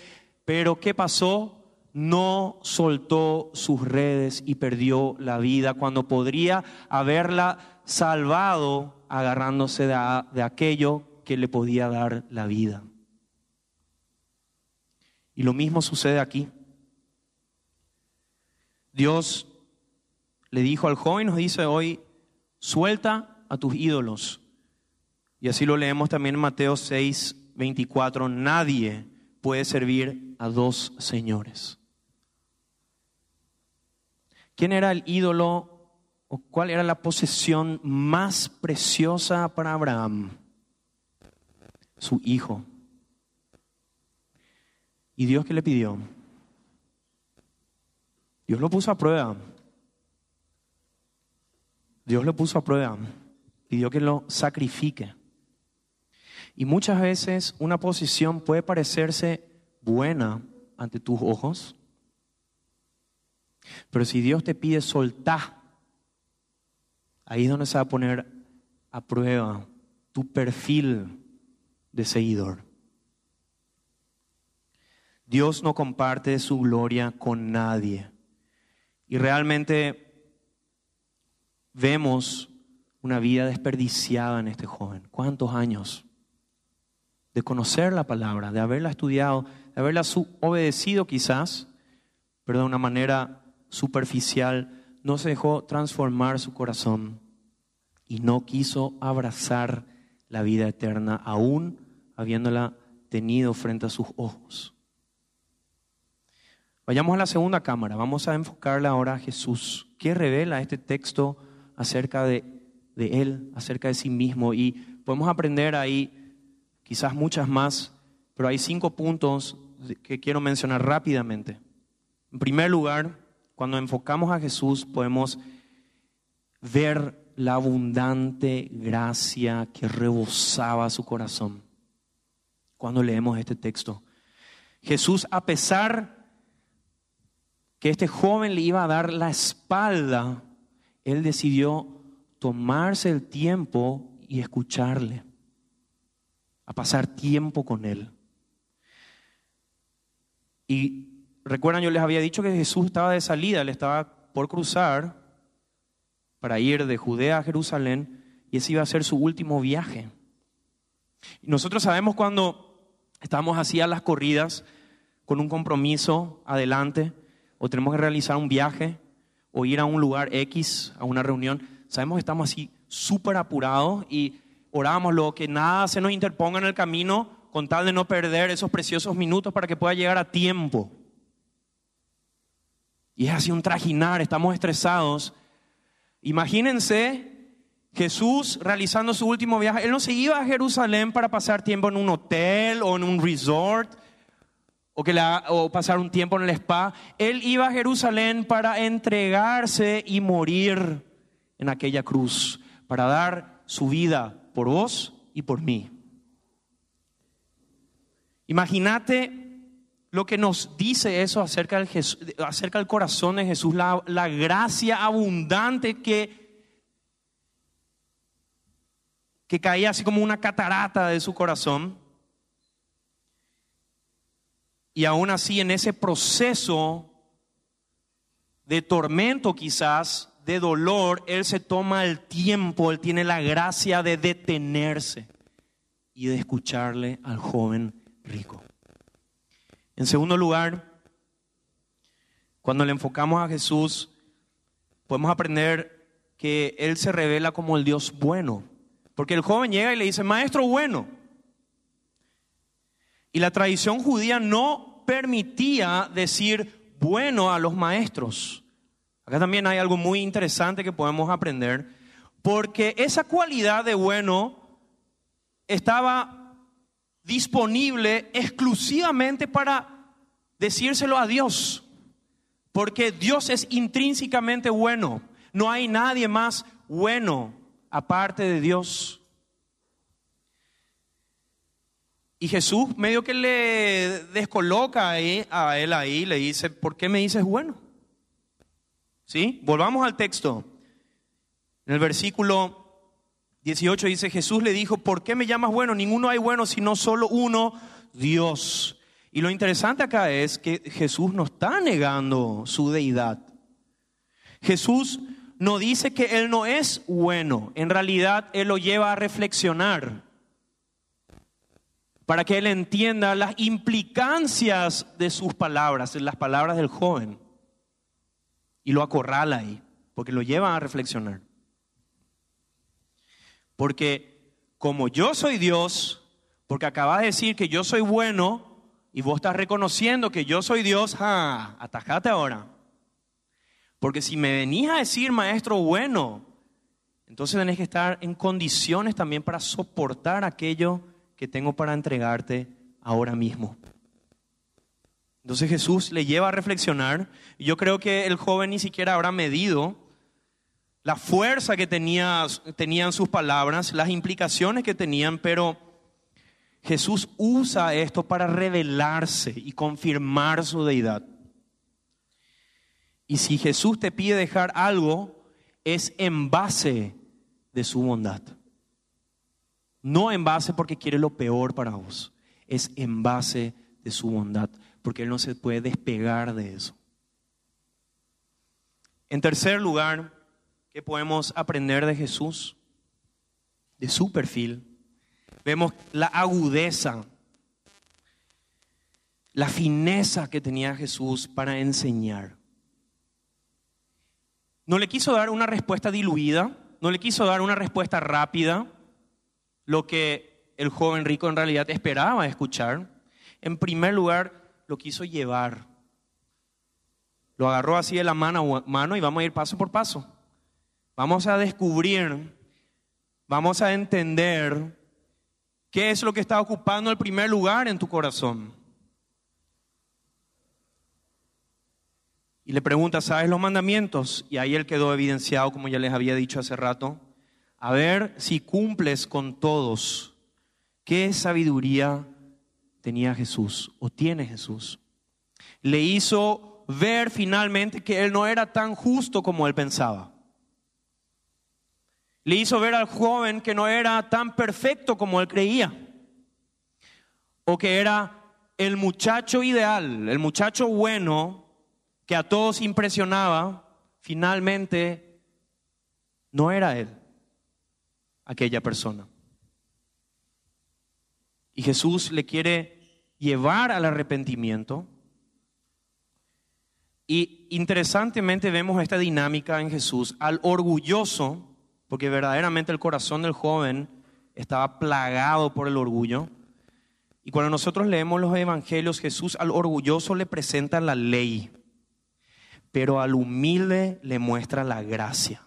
[0.44, 1.64] pero ¿qué pasó?
[1.92, 11.22] No soltó sus redes y perdió la vida cuando podría haberla salvado agarrándose de, aquello
[11.24, 12.82] que le podía dar la vida.
[15.36, 16.48] Y lo mismo sucede aquí.
[18.90, 19.46] Dios
[20.50, 22.00] le dijo al joven, nos dice hoy,
[22.58, 24.40] suelta a tus ídolos.
[25.38, 28.28] Y así lo leemos también en Mateo 6, 24.
[28.28, 29.04] Nadie
[29.40, 31.78] puede servir a dos señores.
[34.56, 35.70] ¿Quién era el ídolo
[36.50, 40.30] cuál era la posesión más preciosa para Abraham?
[41.98, 42.64] Su hijo.
[45.16, 45.98] ¿Y Dios qué le pidió?
[48.46, 49.36] Dios lo puso a prueba.
[52.04, 52.96] Dios lo puso a prueba.
[53.68, 55.14] Pidió que lo sacrifique.
[56.54, 59.44] Y muchas veces una posición puede parecerse
[59.80, 60.42] buena
[60.76, 61.76] ante tus ojos,
[63.90, 65.64] pero si Dios te pide soltar
[67.26, 68.26] Ahí es donde se va a poner
[68.90, 69.66] a prueba
[70.12, 71.20] tu perfil
[71.92, 72.64] de seguidor.
[75.26, 78.10] Dios no comparte su gloria con nadie.
[79.08, 80.32] Y realmente
[81.72, 82.50] vemos
[83.00, 85.08] una vida desperdiciada en este joven.
[85.10, 86.03] ¿Cuántos años?
[87.34, 89.44] De conocer la palabra, de haberla estudiado,
[89.74, 90.02] de haberla
[90.40, 91.68] obedecido quizás,
[92.44, 97.20] pero de una manera superficial no se dejó transformar su corazón
[98.06, 99.84] y no quiso abrazar
[100.28, 101.80] la vida eterna, aún
[102.16, 102.76] habiéndola
[103.08, 104.74] tenido frente a sus ojos.
[106.86, 109.88] Vayamos a la segunda cámara, vamos a enfocarla ahora a Jesús.
[109.98, 111.38] ¿Qué revela este texto
[111.76, 112.44] acerca de,
[112.94, 114.54] de Él, acerca de sí mismo.
[114.54, 114.72] Y
[115.04, 116.23] podemos aprender ahí
[116.84, 117.92] quizás muchas más,
[118.34, 119.56] pero hay cinco puntos
[120.02, 121.60] que quiero mencionar rápidamente.
[122.32, 123.18] En primer lugar,
[123.56, 125.38] cuando enfocamos a Jesús podemos
[126.60, 131.62] ver la abundante gracia que rebosaba su corazón
[132.76, 134.02] cuando leemos este texto.
[134.82, 136.28] Jesús, a pesar
[137.78, 140.42] que este joven le iba a dar la espalda,
[141.04, 142.02] él decidió
[142.38, 145.23] tomarse el tiempo y escucharle,
[146.66, 148.10] a pasar tiempo con él.
[150.66, 151.08] Y
[151.44, 155.22] recuerdan, yo les había dicho que Jesús estaba de salida, él estaba por cruzar
[156.40, 160.08] para ir de Judea a Jerusalén y ese iba a ser su último viaje.
[161.42, 164.64] Y nosotros sabemos cuando estamos así a las corridas
[165.24, 167.12] con un compromiso adelante
[167.58, 168.98] o tenemos que realizar un viaje
[169.52, 174.04] o ir a un lugar X, a una reunión, sabemos que estamos así súper apurados
[174.10, 174.40] y
[174.76, 178.70] oramos que nada se nos interponga en el camino con tal de no perder esos
[178.70, 180.90] preciosos minutos para que pueda llegar a tiempo.
[183.14, 185.32] Y es así un trajinar, estamos estresados
[186.24, 187.30] Imagínense
[187.92, 189.84] Jesús realizando su último viaje.
[189.84, 193.22] Él no se iba a Jerusalén para pasar tiempo en un hotel o en un
[193.22, 193.92] resort
[194.94, 196.94] o, que la, o pasar un tiempo en el spa.
[197.18, 201.04] Él iba a Jerusalén para entregarse y morir
[201.58, 205.90] en aquella cruz, para dar su vida por vos y por mí.
[208.46, 209.44] Imagínate
[210.10, 211.88] lo que nos dice eso acerca del,
[212.38, 216.64] acerca del corazón de Jesús, la, la gracia abundante que,
[219.48, 221.98] que caía así como una catarata de su corazón.
[224.94, 227.10] Y aún así en ese proceso
[228.64, 234.16] de tormento quizás, de dolor, Él se toma el tiempo, Él tiene la gracia de
[234.16, 235.26] detenerse
[236.12, 238.62] y de escucharle al joven rico.
[239.96, 240.92] En segundo lugar,
[242.60, 244.10] cuando le enfocamos a Jesús,
[245.06, 245.94] podemos aprender
[246.36, 248.64] que Él se revela como el Dios bueno.
[249.14, 251.06] Porque el joven llega y le dice, maestro bueno.
[253.32, 258.63] Y la tradición judía no permitía decir bueno a los maestros.
[259.26, 261.88] Acá también hay algo muy interesante que podemos aprender,
[262.42, 264.78] porque esa cualidad de bueno
[265.66, 266.54] estaba
[267.22, 269.88] disponible exclusivamente para
[270.58, 271.84] decírselo a Dios.
[272.72, 275.22] Porque Dios es intrínsecamente bueno.
[275.52, 277.54] No hay nadie más bueno
[277.90, 279.20] aparte de Dios.
[282.38, 285.18] Y Jesús medio que le descoloca a
[285.78, 287.83] él ahí, le dice, ¿por qué me dices bueno?
[289.62, 290.64] Volvamos al texto.
[291.86, 292.84] En el versículo
[293.62, 295.94] 18 dice, Jesús le dijo, ¿por qué me llamas bueno?
[295.94, 297.72] Ninguno hay bueno, sino solo uno,
[298.12, 299.00] Dios.
[299.32, 303.40] Y lo interesante acá es que Jesús no está negando su deidad.
[304.62, 305.20] Jesús
[305.58, 310.22] no dice que Él no es bueno, en realidad Él lo lleva a reflexionar
[312.26, 317.38] para que Él entienda las implicancias de sus palabras, las palabras del joven.
[318.84, 319.82] Y lo acorrala ahí,
[320.14, 321.40] porque lo lleva a reflexionar.
[323.76, 326.22] Porque como yo soy Dios,
[326.66, 328.74] porque acabas de decir que yo soy bueno
[329.12, 332.66] y vos estás reconociendo que yo soy Dios, ah, atajate ahora.
[333.98, 336.44] Porque si me venís a decir maestro bueno,
[337.26, 341.00] entonces tenés que estar en condiciones también para soportar aquello
[341.36, 342.68] que tengo para entregarte
[343.00, 343.76] ahora mismo.
[345.44, 347.30] Entonces Jesús le lleva a reflexionar.
[347.58, 349.96] Yo creo que el joven ni siquiera habrá medido
[351.02, 355.76] la fuerza que tenía, tenían sus palabras, las implicaciones que tenían, pero
[356.82, 361.22] Jesús usa esto para revelarse y confirmar su deidad.
[363.26, 365.44] Y si Jesús te pide dejar algo,
[365.84, 367.14] es en base
[367.74, 368.40] de su bondad.
[370.00, 372.32] No en base porque quiere lo peor para vos,
[372.66, 374.70] es en base de su bondad,
[375.04, 376.96] porque Él no se puede despegar de eso.
[379.28, 380.34] En tercer lugar,
[380.94, 382.76] ¿Qué podemos aprender de Jesús?
[383.98, 384.96] De su perfil.
[385.64, 387.24] Vemos la agudeza,
[389.52, 392.56] la fineza que tenía Jesús para enseñar.
[394.86, 398.86] No le quiso dar una respuesta diluida, no le quiso dar una respuesta rápida,
[399.86, 403.10] lo que el joven rico en realidad esperaba escuchar.
[403.62, 405.86] En primer lugar, lo quiso llevar.
[407.56, 410.26] Lo agarró así de la mano, mano y vamos a ir paso por paso.
[411.16, 412.52] vamos a descubrir,
[413.46, 414.98] vamos a entender
[415.90, 418.74] qué es lo que está ocupando el primer lugar en tu corazón.
[422.64, 424.46] Y le pregunta, ¿sabes los mandamientos?
[424.48, 427.20] Y ahí él quedó evidenciado, como ya les había dicho hace rato.
[427.76, 430.34] A ver si cumples con todos.
[431.04, 432.26] ¿Qué sabiduría
[433.04, 434.98] tenía Jesús o tiene Jesús?
[435.82, 440.32] Le hizo ver finalmente que él no era tan justo como él pensaba.
[442.44, 445.92] Le hizo ver al joven que no era tan perfecto como él creía.
[447.66, 448.42] O que era
[448.78, 451.66] el muchacho ideal, el muchacho bueno
[452.24, 453.86] que a todos impresionaba,
[454.20, 455.42] finalmente
[456.52, 457.08] no era él,
[458.46, 459.28] aquella persona.
[461.74, 462.93] Y Jesús le quiere
[463.44, 465.06] llevar al arrepentimiento.
[467.26, 471.76] Y interesantemente vemos esta dinámica en Jesús, al orgulloso,
[472.08, 474.08] porque verdaderamente el corazón del joven
[474.54, 476.48] estaba plagado por el orgullo.
[477.44, 481.70] Y cuando nosotros leemos los evangelios, Jesús al orgulloso le presenta la ley
[482.94, 485.66] pero al humilde le muestra la gracia.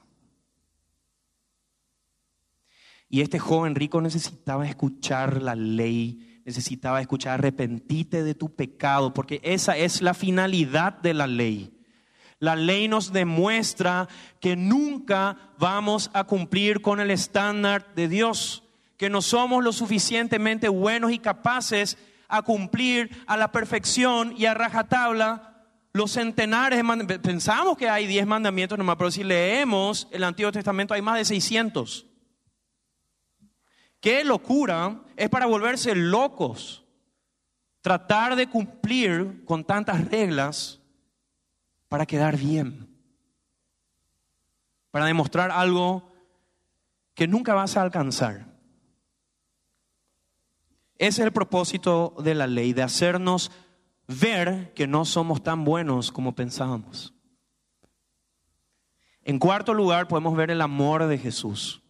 [3.09, 9.41] Y este joven rico necesitaba escuchar la ley, necesitaba escuchar arrepentite de tu pecado, porque
[9.43, 11.73] esa es la finalidad de la ley.
[12.39, 14.07] La ley nos demuestra
[14.39, 18.63] que nunca vamos a cumplir con el estándar de Dios,
[18.95, 21.97] que no somos lo suficientemente buenos y capaces
[22.29, 27.29] a cumplir a la perfección y a rajatabla los centenares de mandamientos.
[27.29, 31.25] Pensamos que hay 10 mandamientos nomás, pero si leemos el Antiguo Testamento hay más de
[31.25, 32.06] 600.
[34.07, 36.85] Qué locura es para volverse locos
[37.81, 40.79] tratar de cumplir con tantas reglas
[41.89, 42.87] para quedar bien,
[44.91, 46.09] para demostrar algo
[47.15, 48.45] que nunca vas a alcanzar.
[50.97, 53.51] Ese es el propósito de la ley, de hacernos
[54.07, 57.13] ver que no somos tan buenos como pensábamos.
[59.23, 61.83] En cuarto lugar, podemos ver el amor de Jesús.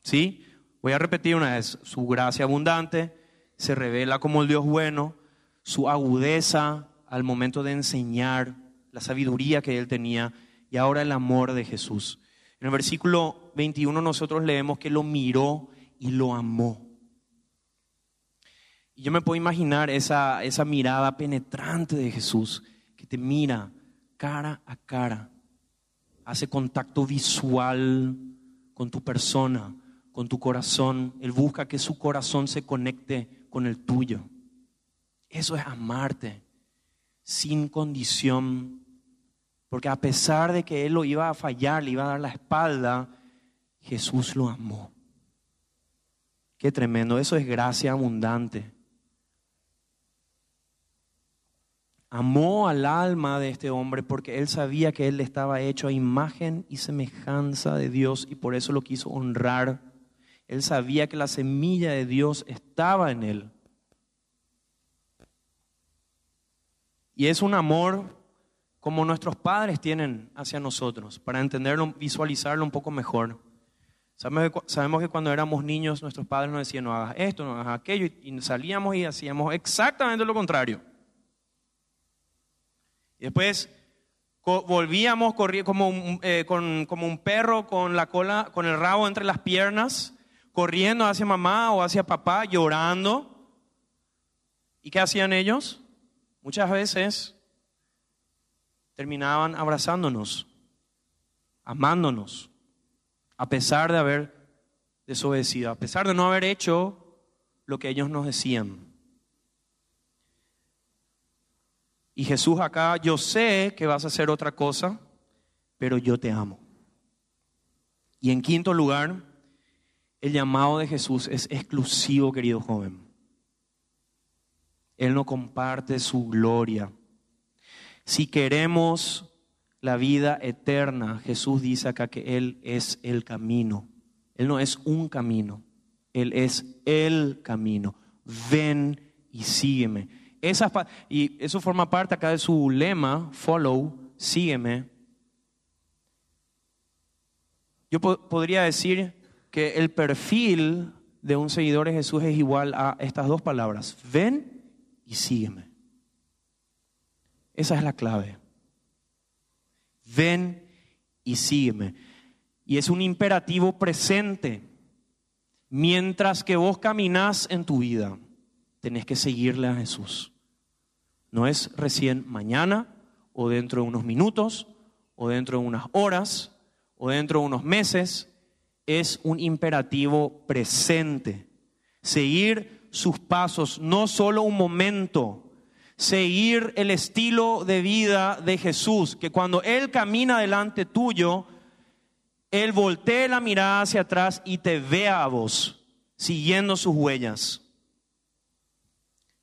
[0.00, 0.46] ¿Sí?
[0.84, 3.16] Voy a repetir una vez, su gracia abundante
[3.56, 5.16] se revela como el Dios bueno,
[5.62, 8.56] su agudeza al momento de enseñar,
[8.92, 10.34] la sabiduría que él tenía
[10.70, 12.20] y ahora el amor de Jesús.
[12.60, 16.86] En el versículo 21 nosotros leemos que lo miró y lo amó.
[18.94, 22.62] Y yo me puedo imaginar esa, esa mirada penetrante de Jesús
[22.94, 23.72] que te mira
[24.18, 25.30] cara a cara,
[26.26, 28.18] hace contacto visual
[28.74, 29.74] con tu persona,
[30.14, 31.12] con tu corazón.
[31.20, 34.20] Él busca que su corazón se conecte con el tuyo.
[35.28, 36.40] Eso es amarte
[37.24, 38.86] sin condición.
[39.68, 42.28] Porque a pesar de que él lo iba a fallar, le iba a dar la
[42.28, 43.08] espalda,
[43.80, 44.92] Jesús lo amó.
[46.58, 48.72] Qué tremendo, eso es gracia abundante.
[52.14, 56.64] amó al alma de este hombre porque él sabía que él estaba hecho a imagen
[56.68, 59.93] y semejanza de Dios y por eso lo quiso honrar.
[60.46, 63.50] Él sabía que la semilla de Dios estaba en él.
[67.14, 68.22] Y es un amor
[68.80, 73.40] como nuestros padres tienen hacia nosotros, para entenderlo, visualizarlo un poco mejor.
[74.16, 78.06] Sabemos que cuando éramos niños nuestros padres nos decían, no hagas esto, no hagas aquello,
[78.22, 80.80] y salíamos y hacíamos exactamente lo contrario.
[83.18, 83.70] Y después
[84.44, 90.13] volvíamos como eh, como un perro con la cola, con el rabo entre las piernas,
[90.54, 93.30] corriendo hacia mamá o hacia papá, llorando.
[94.80, 95.82] ¿Y qué hacían ellos?
[96.40, 97.34] Muchas veces
[98.94, 100.46] terminaban abrazándonos,
[101.64, 102.50] amándonos,
[103.36, 104.48] a pesar de haber
[105.06, 107.18] desobedecido, a pesar de no haber hecho
[107.66, 108.78] lo que ellos nos decían.
[112.14, 115.00] Y Jesús acá, yo sé que vas a hacer otra cosa,
[115.78, 116.60] pero yo te amo.
[118.20, 119.33] Y en quinto lugar,
[120.24, 122.98] el llamado de Jesús es exclusivo, querido joven.
[124.96, 126.92] Él no comparte su gloria.
[128.04, 129.30] Si queremos
[129.80, 133.88] la vida eterna, Jesús dice acá que Él es el camino.
[134.36, 135.62] Él no es un camino,
[136.12, 137.94] Él es el camino.
[138.50, 140.08] Ven y sígueme
[141.08, 144.90] y eso forma parte acá de su lema, follow, sígueme.
[147.90, 149.14] Yo podría decir
[149.54, 150.92] que el perfil
[151.22, 154.64] de un seguidor de Jesús es igual a estas dos palabras, ven
[155.06, 155.70] y sígueme.
[157.54, 158.36] Esa es la clave.
[160.06, 160.66] Ven
[161.22, 161.94] y sígueme.
[162.64, 164.68] Y es un imperativo presente.
[165.68, 168.18] Mientras que vos caminás en tu vida,
[168.80, 170.32] tenés que seguirle a Jesús.
[171.30, 172.92] No es recién mañana
[173.32, 174.66] o dentro de unos minutos
[175.14, 176.50] o dentro de unas horas
[176.96, 178.33] o dentro de unos meses.
[178.86, 181.46] Es un imperativo presente.
[182.02, 185.44] Seguir sus pasos, no solo un momento,
[185.96, 191.46] seguir el estilo de vida de Jesús, que cuando Él camina delante tuyo,
[192.50, 195.84] Él voltee la mirada hacia atrás y te vea a vos,
[196.16, 197.62] siguiendo sus huellas.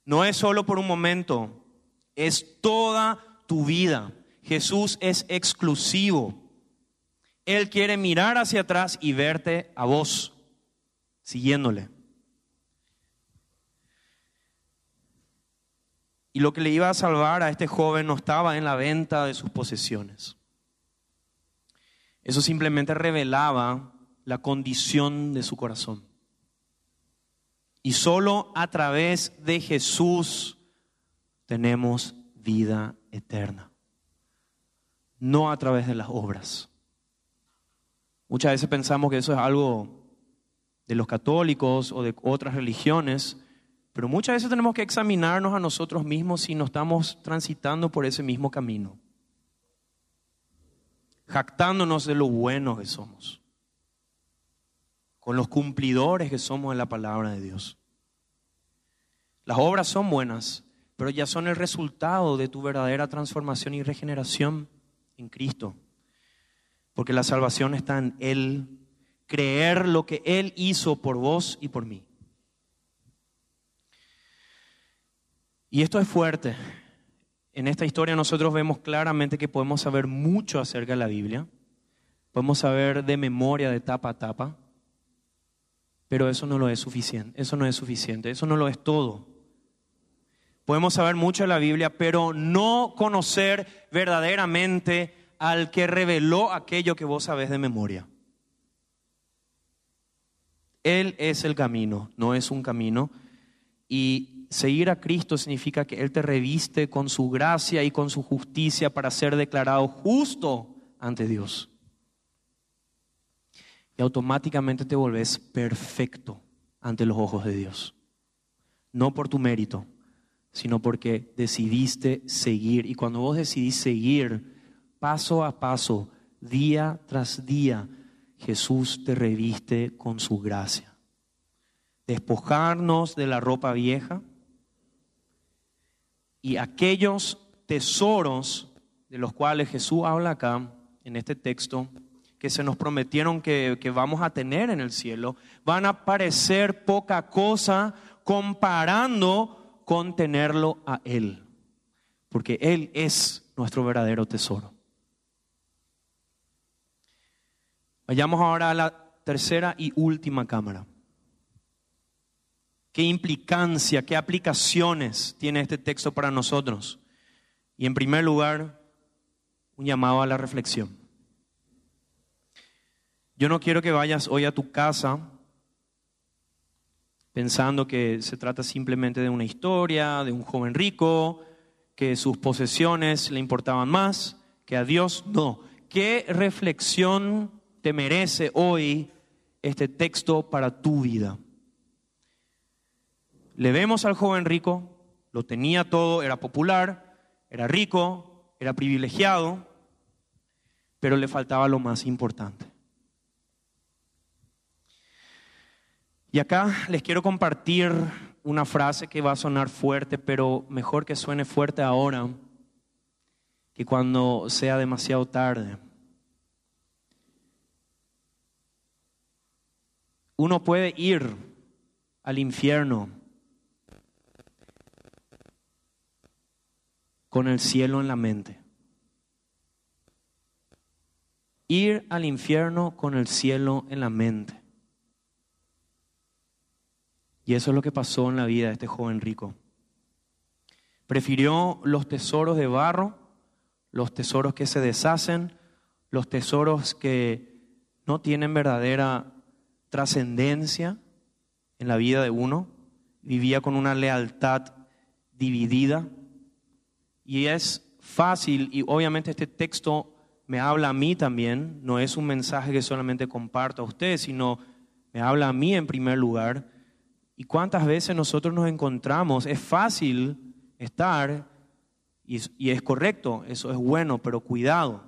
[0.06, 1.64] No es solo por un momento,
[2.16, 4.14] es toda tu vida.
[4.44, 6.41] Jesús es exclusivo.
[7.46, 10.34] Él quiere mirar hacia atrás y verte a vos,
[11.24, 11.90] siguiéndole.
[16.34, 19.26] Y lo que le iba a salvar a este joven no estaba en la venta
[19.26, 20.38] de sus posesiones.
[22.24, 26.08] Eso simplemente revelaba la condición de su corazón.
[27.84, 30.60] Y solo a través de Jesús
[31.48, 33.72] tenemos vida eterna.
[35.20, 36.71] No a través de las obras.
[38.32, 39.90] Muchas veces pensamos que eso es algo
[40.88, 43.36] de los católicos o de otras religiones,
[43.92, 48.24] pero muchas veces tenemos que examinarnos a nosotros mismos si no estamos transitando por ese
[48.24, 48.98] mismo camino,
[51.28, 53.42] jactándonos de lo bueno que somos,
[55.20, 57.80] con los cumplidores que somos en la palabra de Dios.
[59.44, 60.64] Las obras son buenas,
[60.96, 64.70] pero ya son el resultado de tu verdadera transformación y regeneración
[65.18, 65.76] en Cristo,
[67.02, 68.78] porque la salvación está en Él,
[69.26, 72.04] creer lo que Él hizo por vos y por mí.
[75.72, 76.56] Y esto es fuerte.
[77.54, 81.48] En esta historia nosotros vemos claramente que podemos saber mucho acerca de la Biblia.
[82.34, 84.60] Podemos saber de memoria, de tapa a tapa.
[86.08, 87.42] Pero eso no lo es suficiente.
[87.42, 88.30] Eso no es suficiente.
[88.30, 89.28] Eso no lo es todo.
[90.66, 97.04] Podemos saber mucho de la Biblia, pero no conocer verdaderamente al que reveló aquello que
[97.04, 98.08] vos sabés de memoria.
[100.84, 103.10] Él es el camino, no es un camino.
[103.88, 108.22] Y seguir a Cristo significa que Él te reviste con su gracia y con su
[108.22, 111.72] justicia para ser declarado justo ante Dios.
[113.98, 116.40] Y automáticamente te volvés perfecto
[116.82, 117.96] ante los ojos de Dios.
[118.94, 119.88] No por tu mérito,
[120.52, 122.86] sino porque decidiste seguir.
[122.86, 124.61] Y cuando vos decidís seguir
[125.02, 126.10] paso a paso,
[126.42, 127.90] día tras día,
[128.38, 130.96] Jesús te reviste con su gracia.
[132.06, 134.22] Despojarnos de la ropa vieja
[136.44, 138.72] y aquellos tesoros
[139.10, 140.72] de los cuales Jesús habla acá,
[141.04, 141.88] en este texto,
[142.38, 145.36] que se nos prometieron que, que, vamos a tener en el cielo,
[145.66, 151.44] van a parecer poca cosa comparando con tenerlo a Él.
[152.30, 154.76] Porque Él es nuestro verdadero tesoro.
[158.12, 158.94] Vayamos ahora a la
[159.24, 160.86] tercera y última cámara
[162.92, 167.00] qué implicancia, qué aplicaciones tiene este texto para nosotros.
[167.78, 168.82] Y en primer lugar,
[169.78, 170.90] un llamado a la reflexión.
[173.38, 175.32] Yo no quiero que vayas hoy a tu casa
[177.32, 181.46] pensando que se trata simplemente de una historia, de un joven rico,
[181.96, 184.36] que sus posesiones le importaban más
[184.66, 185.24] que a Dios.
[185.28, 185.62] No.
[185.88, 189.12] ¿Qué reflexión te merece hoy
[189.62, 191.38] este texto para tu vida?
[193.56, 194.90] Le vemos al joven rico,
[195.32, 197.18] lo tenía todo, era popular,
[197.50, 199.68] era rico, era privilegiado,
[201.00, 202.66] pero le faltaba lo más importante.
[206.32, 207.92] Y acá les quiero compartir
[208.44, 212.30] una frase que va a sonar fuerte, pero mejor que suene fuerte ahora
[213.74, 215.78] que cuando sea demasiado tarde.
[220.42, 221.36] Uno puede ir
[222.24, 223.12] al infierno
[227.30, 228.60] con el cielo en la mente.
[231.68, 234.60] Ir al infierno con el cielo en la mente.
[237.46, 239.54] Y eso es lo que pasó en la vida de este joven rico.
[241.06, 243.16] Prefirió los tesoros de barro,
[243.92, 245.56] los tesoros que se deshacen,
[246.10, 247.62] los tesoros que
[248.08, 249.36] no tienen verdadera
[249.92, 250.98] trascendencia
[251.78, 252.68] en la vida de uno.
[253.22, 254.74] Vivía con una lealtad
[255.32, 256.08] dividida
[257.24, 260.16] y es fácil, y obviamente este texto
[260.48, 264.60] me habla a mí también, no es un mensaje que solamente comparto a ustedes, sino
[265.14, 266.68] me habla a mí en primer lugar.
[267.38, 269.46] ¿Y cuántas veces nosotros nos encontramos?
[269.46, 271.48] Es fácil estar,
[272.26, 275.04] y, y es correcto, eso es bueno, pero cuidado.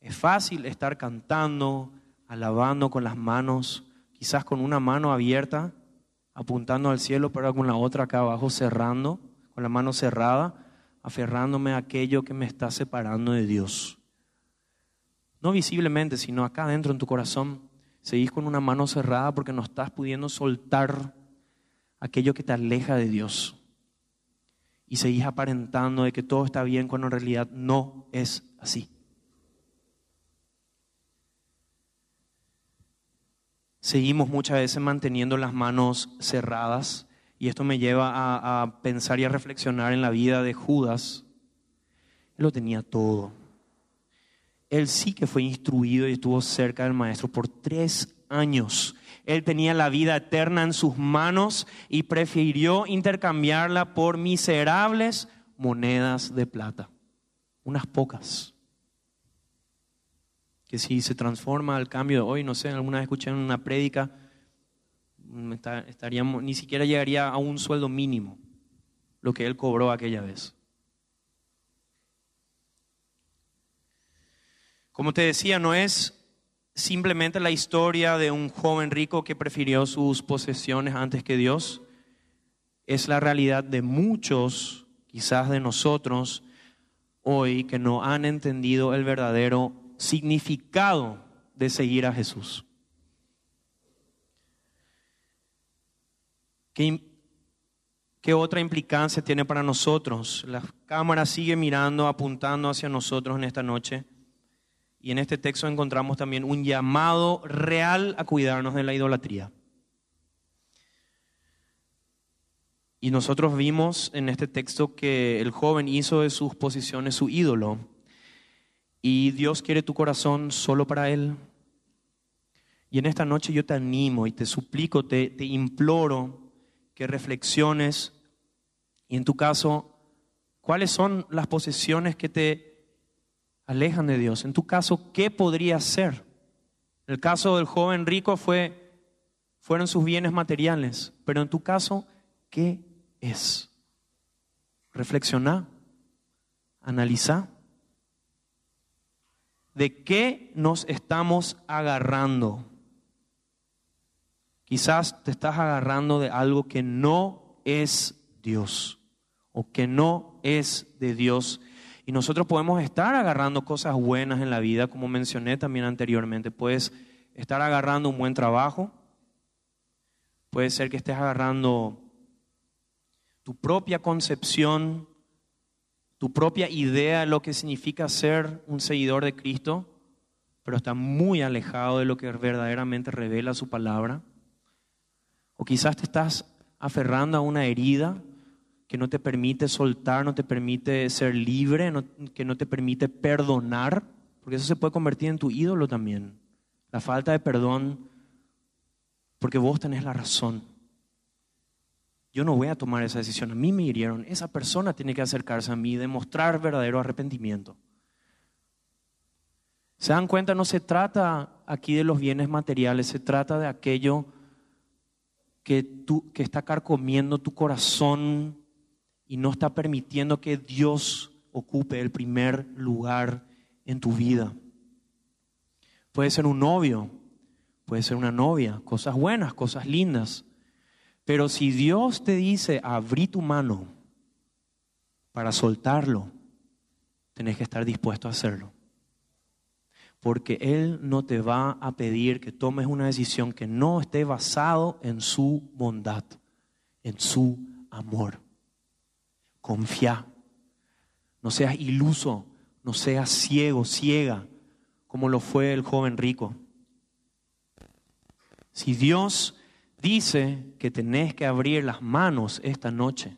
[0.00, 1.92] Es fácil estar cantando,
[2.28, 5.72] alabando con las manos, quizás con una mano abierta,
[6.34, 9.18] apuntando al cielo, pero con la otra acá abajo cerrando,
[9.54, 10.54] con la mano cerrada,
[11.02, 13.98] aferrándome a aquello que me está separando de Dios.
[15.40, 17.62] No visiblemente, sino acá adentro en tu corazón,
[18.02, 21.14] seguís con una mano cerrada porque no estás pudiendo soltar
[21.98, 23.56] aquello que te aleja de Dios.
[24.86, 28.90] Y seguís aparentando de que todo está bien cuando en realidad no es así.
[33.80, 37.06] Seguimos muchas veces manteniendo las manos cerradas
[37.38, 41.24] y esto me lleva a, pensar y a reflexionar en la vida de Judas.
[42.36, 43.32] Él lo tenía todo
[44.70, 48.94] él sí que fue instruido y estuvo cerca del maestro por tres años.
[49.24, 56.46] Él tenía la vida eterna en sus manos y prefirió intercambiarla por miserables monedas de
[56.46, 56.90] plata,
[57.64, 58.54] unas pocas.
[60.68, 63.64] Que si se transforma al cambio de hoy, no sé, alguna vez escuché en una
[63.64, 64.10] prédica,
[65.88, 68.38] estaríamos, ni siquiera llegaría a un sueldo mínimo
[69.20, 70.54] lo que él cobró aquella vez.
[74.92, 76.18] Como te decía, no es
[76.74, 81.82] simplemente la historia de un joven rico que prefirió sus posesiones antes que Dios.
[82.86, 86.42] Es la realidad de muchos, quizás de nosotros,
[87.22, 91.22] hoy que no han entendido el verdadero significado
[91.54, 92.64] de seguir a Jesús.
[96.72, 97.02] ¿Qué,
[98.20, 100.44] ¿Qué, otra implicancia tiene para nosotros?
[100.46, 104.04] La cámara sigue mirando, apuntando hacia nosotros en esta noche.
[105.00, 109.52] Y en este texto encontramos también un llamado real a cuidarnos de la idolatría.
[113.00, 117.78] Y nosotros vimos en este texto que el joven hizo de sus posiciones su ídolo.
[119.00, 121.36] Y Dios quiere tu corazón solo para Él.
[122.90, 126.52] Y en esta noche yo te animo y te suplico, te, te imploro
[126.94, 128.12] que reflexiones
[129.08, 129.94] y en tu caso,
[130.60, 132.68] ¿cuáles son las posesiones que te
[133.68, 134.44] alejan de Dios.
[134.44, 136.26] En tu caso, ¿qué podría ser?
[137.06, 138.92] el caso del joven rico fue,
[139.60, 142.06] fueron sus bienes materiales, pero en tu caso,
[142.50, 142.80] ¿qué
[143.22, 143.70] es?
[144.92, 145.66] Reflexiona,
[146.82, 147.48] analiza.
[149.78, 152.64] ¿De qué nos estamos agarrando?
[154.64, 158.98] Quizás te estás agarrando de algo que no es Dios
[159.52, 161.60] o que no es de Dios
[162.08, 166.50] y nosotros podemos estar agarrando cosas buenas en la vida, como mencioné también anteriormente.
[166.50, 166.92] Puedes
[167.34, 168.90] estar agarrando un buen trabajo.
[170.50, 172.02] Puede ser que estés agarrando
[173.44, 175.07] tu propia concepción,
[176.18, 179.86] tu propia idea de lo que significa ser un seguidor de Cristo,
[180.64, 184.20] pero está muy alejado de lo que verdaderamente revela su palabra.
[185.56, 186.44] O quizás te estás
[186.78, 188.20] aferrando a una herida
[188.88, 191.92] que no te permite soltar, no te permite ser libre,
[192.34, 194.02] que no te permite perdonar,
[194.42, 196.38] porque eso se puede convertir en tu ídolo también.
[196.90, 198.08] La falta de perdón,
[199.38, 200.62] porque vos tenés la razón.
[202.32, 205.22] Yo no voy a tomar esa decisión, a mí me hirieron, esa persona tiene que
[205.22, 207.76] acercarse a mí y demostrar verdadero arrepentimiento.
[209.96, 210.54] ¿Se dan cuenta?
[210.54, 214.26] No se trata aquí de los bienes materiales, se trata de aquello
[215.64, 218.56] que, tú, que está carcomiendo tu corazón
[219.26, 223.44] y no está permitiendo que Dios ocupe el primer lugar
[223.84, 224.54] en tu vida.
[226.12, 227.10] Puede ser un novio,
[227.84, 230.44] puede ser una novia, cosas buenas, cosas lindas.
[231.28, 233.86] Pero si Dios te dice, abrí tu mano
[235.32, 236.32] para soltarlo,
[237.34, 238.72] tenés que estar dispuesto a hacerlo.
[240.20, 244.98] Porque Él no te va a pedir que tomes una decisión que no esté basado
[245.02, 246.24] en su bondad,
[247.02, 247.58] en su
[247.90, 248.40] amor
[249.60, 250.24] confía.
[251.42, 252.46] No seas iluso,
[252.82, 254.46] no seas ciego, ciega,
[255.06, 256.54] como lo fue el joven rico.
[258.72, 259.57] Si Dios
[260.00, 263.36] dice que tenés que abrir las manos esta noche,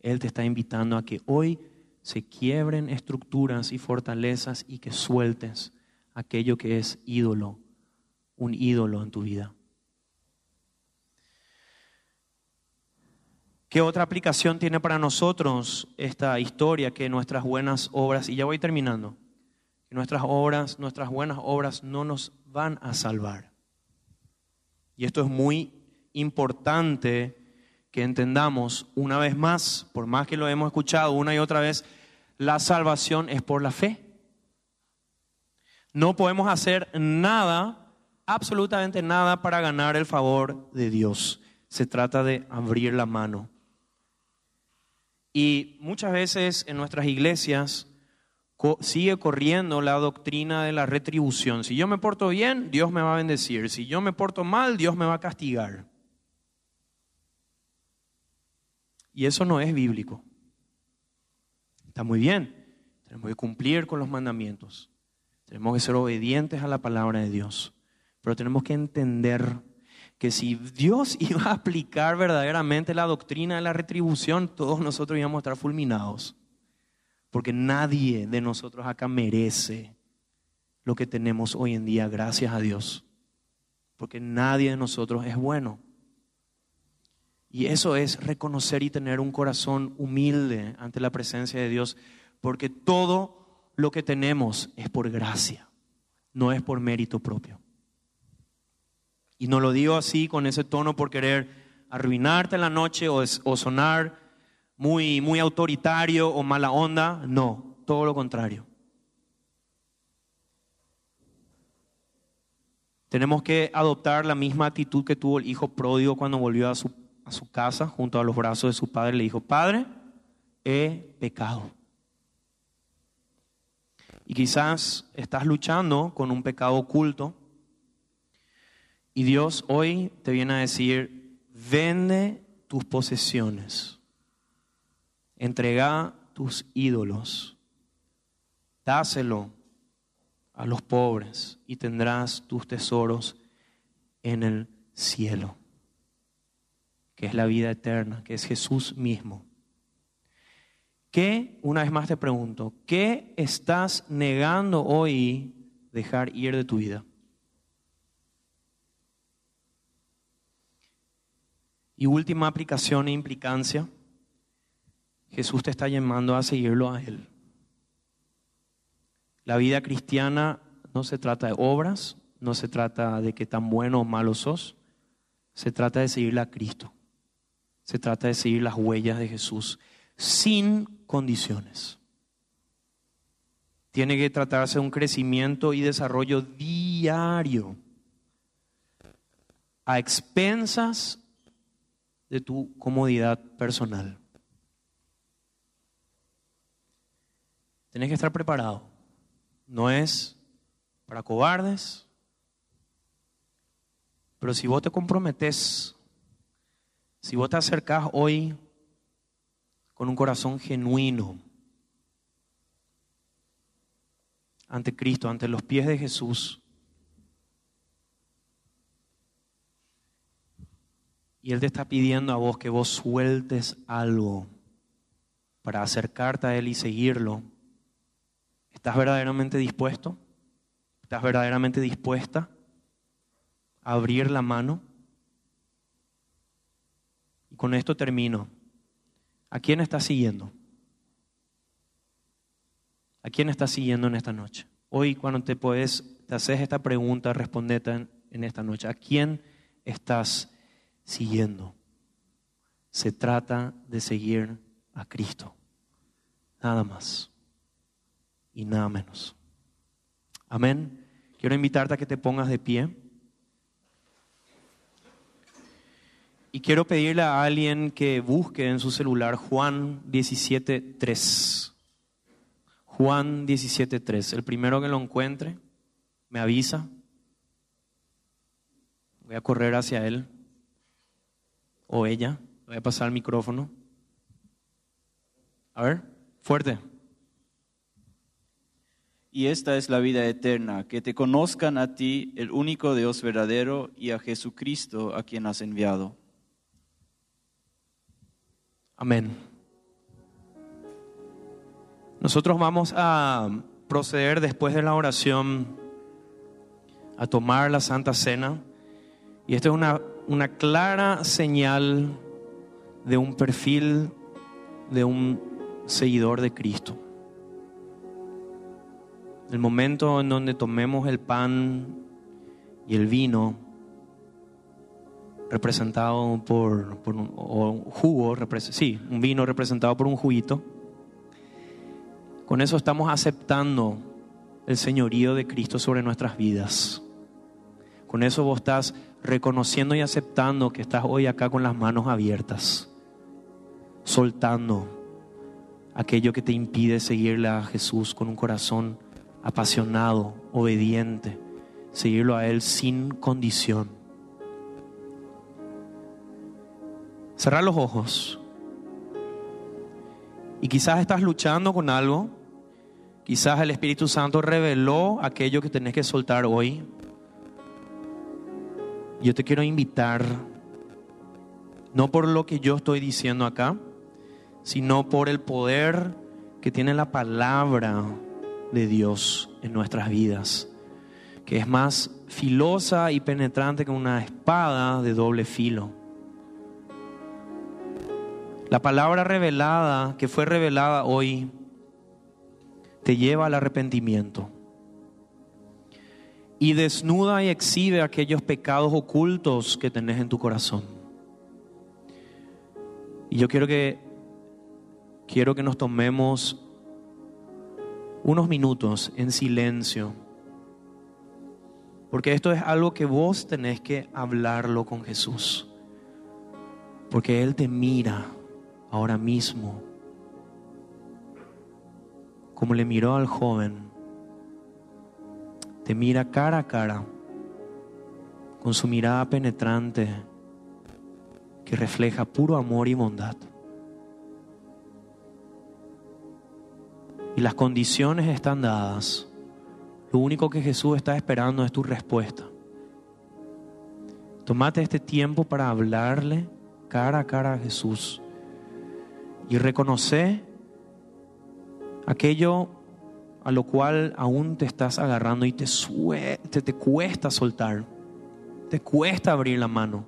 [0.00, 1.58] Él te está invitando a que hoy
[2.02, 5.72] se quiebren estructuras y fortalezas y que sueltes
[6.14, 7.58] aquello que es ídolo,
[8.36, 9.52] un ídolo en tu vida.
[13.68, 18.30] ¿Qué otra aplicación tiene para nosotros esta historia que nuestras buenas obras?
[18.30, 19.16] Y ya voy terminando.
[19.88, 23.52] que nuestras obras, nuestras buenas obras no nos van a salvar.
[24.96, 25.77] Y esto es muy
[26.20, 27.36] importante
[27.90, 31.84] que entendamos una vez más, por más que lo hemos escuchado una y otra vez,
[32.36, 34.04] la salvación es por la fe.
[35.92, 37.94] No podemos hacer nada,
[38.26, 41.40] absolutamente nada, para ganar el favor de Dios.
[41.68, 43.50] Se trata de abrir la mano.
[45.32, 47.86] Y muchas veces en nuestras iglesias
[48.80, 51.64] sigue corriendo la doctrina de la retribución.
[51.64, 53.70] Si yo me porto bien, Dios me va a bendecir.
[53.70, 55.87] Si yo me porto mal, Dios me va a castigar.
[59.18, 60.22] Y eso no es bíblico.
[61.88, 62.54] Está muy bien.
[63.02, 64.92] Tenemos que cumplir con los mandamientos.
[65.44, 67.74] Tenemos que ser obedientes a la palabra de Dios.
[68.20, 69.60] Pero tenemos que entender
[70.18, 75.38] que si Dios iba a aplicar verdaderamente la doctrina de la retribución, todos nosotros íbamos
[75.38, 76.36] a estar fulminados.
[77.30, 79.96] Porque nadie de nosotros acá merece
[80.84, 83.04] lo que tenemos hoy en día, gracias a Dios.
[83.96, 85.80] Porque nadie de nosotros es bueno.
[87.50, 91.96] Y eso es reconocer y tener un corazón humilde ante la presencia de Dios,
[92.40, 95.68] porque todo lo que tenemos es por gracia,
[96.32, 97.60] no es por mérito propio.
[99.38, 103.56] Y no lo digo así con ese tono por querer arruinarte la noche o, o
[103.56, 104.18] sonar
[104.76, 107.24] muy, muy autoritario o mala onda.
[107.26, 108.66] No, todo lo contrario.
[113.08, 116.92] Tenemos que adoptar la misma actitud que tuvo el hijo pródigo cuando volvió a su,
[117.28, 119.16] a su casa junto a los brazos de su padre.
[119.16, 119.86] Le dijo, Padre,
[120.64, 121.70] he pecado.
[124.26, 127.34] Y quizás estás luchando con un pecado oculto.
[129.14, 133.98] Y Dios hoy te viene a decir, vende tus posesiones
[135.38, 137.56] entrega tus ídolos,
[138.84, 139.50] dáselo
[140.52, 143.36] a los pobres y tendrás tus tesoros
[144.22, 145.56] en el cielo,
[147.18, 149.44] que es la vida eterna, que es Jesús mismo.
[151.10, 155.52] ¿Qué, una vez más te pregunto, qué estás negando hoy
[155.90, 157.04] dejar ir de tu vida?
[161.96, 163.88] Y última aplicación e implicancia
[165.32, 167.28] Jesús te está llamando a seguirlo a Él.
[169.44, 170.62] La vida cristiana
[170.94, 174.76] no se trata de obras, no se trata de qué tan bueno o malo sos,
[175.52, 176.92] se trata de seguirle a Cristo.
[177.88, 179.78] Se trata de seguir las huellas de Jesús
[180.18, 181.98] sin condiciones.
[183.92, 187.76] Tiene que tratarse de un crecimiento y desarrollo diario
[189.86, 191.18] a expensas
[192.28, 194.18] de tu comodidad personal.
[197.88, 198.82] Tienes que estar preparado.
[199.66, 200.36] No es
[201.06, 202.06] para cobardes,
[204.38, 205.97] pero si vos te comprometes,
[207.20, 208.56] si vos te acercás hoy
[209.94, 211.38] con un corazón genuino
[214.68, 216.60] ante Cristo, ante los pies de Jesús,
[221.40, 224.46] y Él te está pidiendo a vos que vos sueltes algo
[225.62, 227.42] para acercarte a Él y seguirlo,
[228.78, 230.16] ¿Estás verdaderamente dispuesto?
[231.02, 232.48] ¿Estás verdaderamente dispuesta
[233.82, 234.82] a abrir la mano?
[237.58, 238.48] Con esto termino.
[239.50, 240.52] ¿A quién estás siguiendo?
[243.24, 244.68] ¿A quién estás siguiendo en esta noche?
[244.90, 248.86] Hoy cuando te puedes, te haces esta pregunta, respondete en, en esta noche.
[248.86, 249.42] ¿A quién
[249.84, 250.52] estás
[251.02, 251.74] siguiendo?
[252.90, 254.56] Se trata de seguir
[254.94, 255.52] a Cristo.
[256.62, 257.32] Nada más
[258.54, 259.34] y nada menos.
[260.48, 261.04] Amén.
[261.40, 262.88] Quiero invitarte a que te pongas de pie.
[266.50, 271.74] Y quiero pedirle a alguien que busque en su celular Juan 17.3.
[272.84, 274.32] Juan 17.3.
[274.32, 275.58] El primero que lo encuentre,
[276.30, 276.88] me avisa.
[279.20, 280.26] Voy a correr hacia él
[281.86, 282.38] o ella.
[282.66, 283.70] Voy a pasar el micrófono.
[285.74, 286.02] A ver,
[286.40, 286.78] fuerte.
[289.30, 293.90] Y esta es la vida eterna, que te conozcan a ti, el único Dios verdadero,
[293.94, 296.16] y a Jesucristo, a quien has enviado.
[299.00, 299.30] Amén.
[302.20, 303.48] Nosotros vamos a
[303.86, 305.68] proceder después de la oración
[307.16, 308.60] a tomar la Santa Cena.
[309.46, 312.18] Y esta es una, una clara señal
[313.04, 314.10] de un perfil
[314.90, 315.40] de un
[315.86, 316.98] seguidor de Cristo.
[319.52, 322.04] el momento en donde tomemos el pan
[322.88, 323.54] y el vino,
[325.50, 330.62] representado por, por un un jugo, sí, un vino representado por un juguito,
[332.46, 333.98] con eso estamos aceptando
[334.66, 337.02] el señorío de Cristo sobre nuestras vidas.
[338.06, 342.90] Con eso vos estás reconociendo y aceptando que estás hoy acá con las manos abiertas,
[344.04, 344.88] soltando
[345.94, 348.98] aquello que te impide seguirle a Jesús con un corazón
[349.42, 351.38] apasionado, obediente,
[351.92, 353.97] seguirlo a Él sin condición.
[357.38, 358.40] Cerrar los ojos.
[360.60, 362.30] Y quizás estás luchando con algo.
[363.22, 366.82] Quizás el Espíritu Santo reveló aquello que tenés que soltar hoy.
[369.22, 370.24] Yo te quiero invitar,
[371.94, 373.76] no por lo que yo estoy diciendo acá,
[374.64, 376.16] sino por el poder
[376.60, 378.04] que tiene la palabra
[378.72, 380.68] de Dios en nuestras vidas,
[381.46, 385.97] que es más filosa y penetrante que una espada de doble filo.
[388.70, 391.50] La palabra revelada, que fue revelada hoy,
[393.02, 394.50] te lleva al arrepentimiento
[396.58, 400.82] y desnuda y exhibe aquellos pecados ocultos que tenés en tu corazón.
[403.30, 403.98] Y yo quiero que
[405.26, 406.62] quiero que nos tomemos
[408.24, 410.12] unos minutos en silencio.
[412.10, 415.68] Porque esto es algo que vos tenés que hablarlo con Jesús.
[417.10, 418.26] Porque Él te mira
[418.90, 419.82] ahora mismo.
[422.54, 423.90] Como le miró al joven.
[425.84, 427.04] Te mira cara a cara.
[428.60, 430.08] Con su mirada penetrante.
[431.64, 433.36] Que refleja puro amor y bondad.
[437.38, 439.28] y las condiciones están dadas,
[440.12, 442.42] lo único que Jesús está esperando es tu respuesta.
[444.44, 446.48] Tómate este tiempo para hablarle
[446.88, 448.20] cara a cara a Jesús
[449.48, 450.42] y reconoce
[452.06, 452.68] aquello
[453.44, 455.64] a lo cual aún te estás agarrando y te,
[456.50, 457.84] te, te cuesta soltar,
[458.68, 460.04] te cuesta abrir la mano.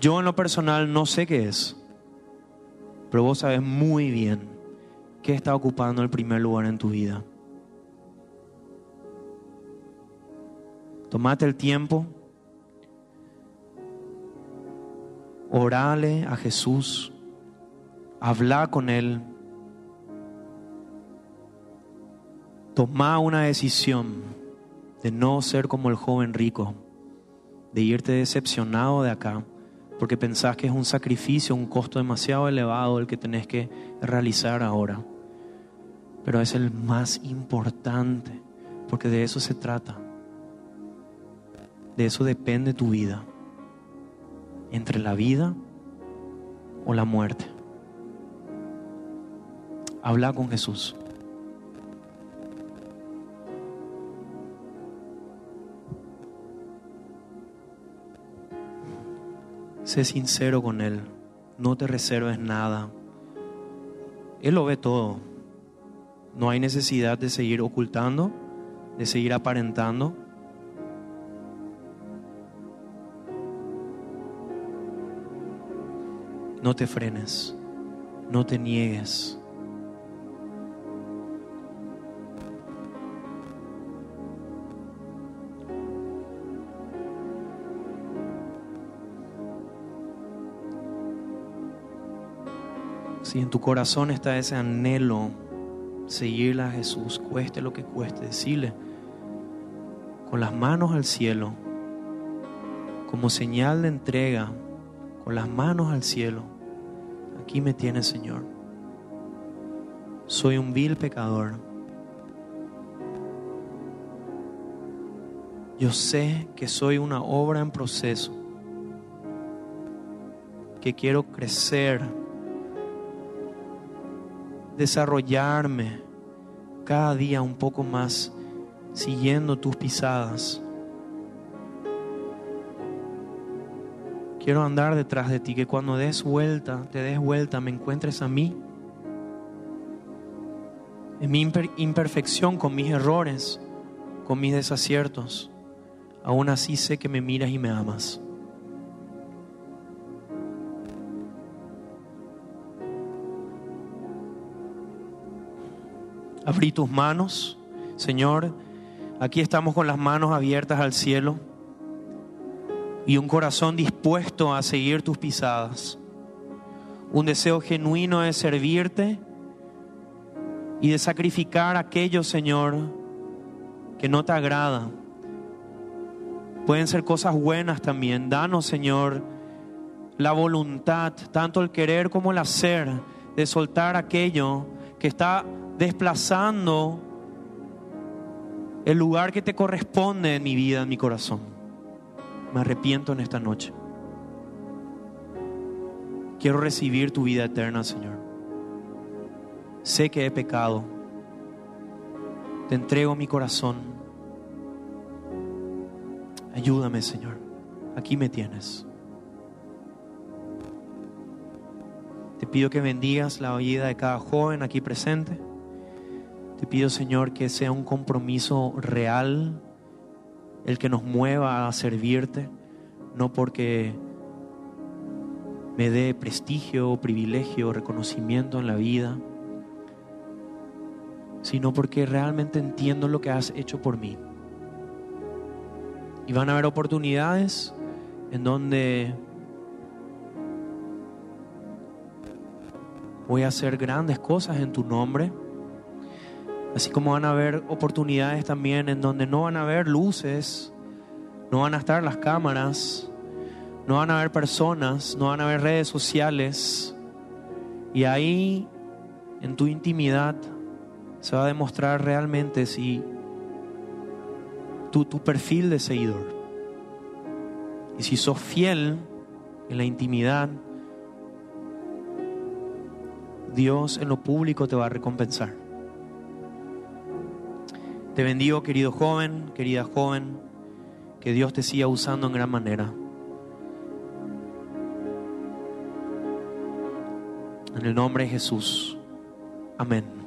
[0.00, 1.76] Yo en lo personal no sé qué es,
[3.10, 4.48] pero vos sabes muy bien
[5.22, 7.24] qué está ocupando el primer lugar en tu vida.
[11.10, 12.06] Tomate el tiempo,
[15.56, 17.12] orale a Jesús,
[18.20, 19.20] habla con Él,
[22.74, 24.24] toma una decisión
[25.00, 26.74] de no ser como el joven rico,
[27.72, 29.44] de irte decepcionado de acá,
[30.00, 33.70] porque pensás que es un sacrificio, un costo demasiado elevado el que tenés que
[34.02, 35.04] realizar ahora.
[36.24, 38.42] Pero es el más importante,
[38.88, 40.00] porque de eso se trata.
[41.96, 43.24] De eso depende tu vida.
[44.74, 45.54] Entre la vida
[46.84, 47.44] o la muerte.
[50.02, 50.96] Habla con Jesús.
[59.84, 61.02] Sé sincero con Él.
[61.56, 62.90] No te reserves nada.
[64.42, 65.20] Él lo ve todo.
[66.36, 68.32] No hay necesidad de seguir ocultando,
[68.98, 70.16] de seguir aparentando.
[76.64, 77.54] No te frenes,
[78.30, 79.38] no te niegues.
[93.20, 95.32] Si en tu corazón está ese anhelo,
[96.06, 98.72] seguirle a Jesús, cueste lo que cueste, decirle
[100.30, 101.52] con las manos al cielo,
[103.10, 104.50] como señal de entrega,
[105.24, 106.53] con las manos al cielo,
[107.40, 108.42] aquí me tienes Señor.
[110.26, 111.54] Soy un vil pecador.
[115.78, 118.32] Yo sé que soy una obra en proceso,
[120.80, 122.00] que quiero crecer
[124.76, 126.00] desarrollarme
[126.84, 128.32] cada día un poco más
[128.92, 130.63] siguiendo tus pisadas.
[134.44, 138.28] Quiero andar detrás de ti, que cuando des vuelta, te des vuelta, me encuentres a
[138.28, 138.54] mí.
[141.18, 143.58] En mi imper- imperfección, con mis errores,
[144.26, 145.50] con mis desaciertos,
[146.22, 148.20] aún así sé que me miras y me amas.
[156.44, 157.58] Abrí tus manos,
[157.96, 158.52] Señor.
[159.20, 161.36] Aquí estamos con las manos abiertas al cielo
[163.06, 165.98] y un corazón dispuesto a seguir tus pisadas.
[167.12, 169.18] Un deseo genuino de servirte
[170.80, 172.76] y de sacrificar aquello, Señor,
[173.98, 174.90] que no te agrada.
[176.66, 178.30] Pueden ser cosas buenas también.
[178.30, 179.22] Danos, Señor,
[180.16, 182.88] la voluntad, tanto el querer como el hacer,
[183.36, 184.66] de soltar aquello
[184.98, 185.44] que está
[185.76, 187.00] desplazando
[188.84, 191.53] el lugar que te corresponde en mi vida, en mi corazón.
[192.54, 193.72] Me arrepiento en esta noche.
[196.38, 198.14] Quiero recibir tu vida eterna, Señor.
[199.82, 200.84] Sé que he pecado.
[202.68, 203.78] Te entrego mi corazón.
[206.54, 207.38] Ayúdame, Señor.
[207.96, 208.86] Aquí me tienes.
[212.38, 215.40] Te pido que bendigas la vida de cada joven aquí presente.
[216.60, 219.60] Te pido, Señor, que sea un compromiso real
[220.64, 222.48] el que nos mueva a servirte,
[223.14, 223.94] no porque
[225.76, 229.18] me dé prestigio, privilegio, reconocimiento en la vida,
[231.42, 234.16] sino porque realmente entiendo lo que has hecho por mí.
[236.26, 237.74] Y van a haber oportunidades
[238.30, 239.14] en donde
[243.28, 245.32] voy a hacer grandes cosas en tu nombre.
[246.74, 250.72] Así como van a haber oportunidades también en donde no van a haber luces,
[251.52, 253.08] no van a estar las cámaras,
[253.86, 256.96] no van a haber personas, no van a haber redes sociales.
[257.92, 258.66] Y ahí,
[259.40, 260.34] en tu intimidad,
[261.20, 263.04] se va a demostrar realmente si
[264.90, 266.34] tu, tu perfil de seguidor.
[267.98, 268.98] Y si sos fiel
[269.68, 270.48] en la intimidad,
[273.54, 275.63] Dios en lo público te va a recompensar.
[278.14, 280.38] Te bendigo, querido joven, querida joven,
[281.20, 282.92] que Dios te siga usando en gran manera.
[287.76, 288.96] En el nombre de Jesús.
[289.78, 290.23] Amén.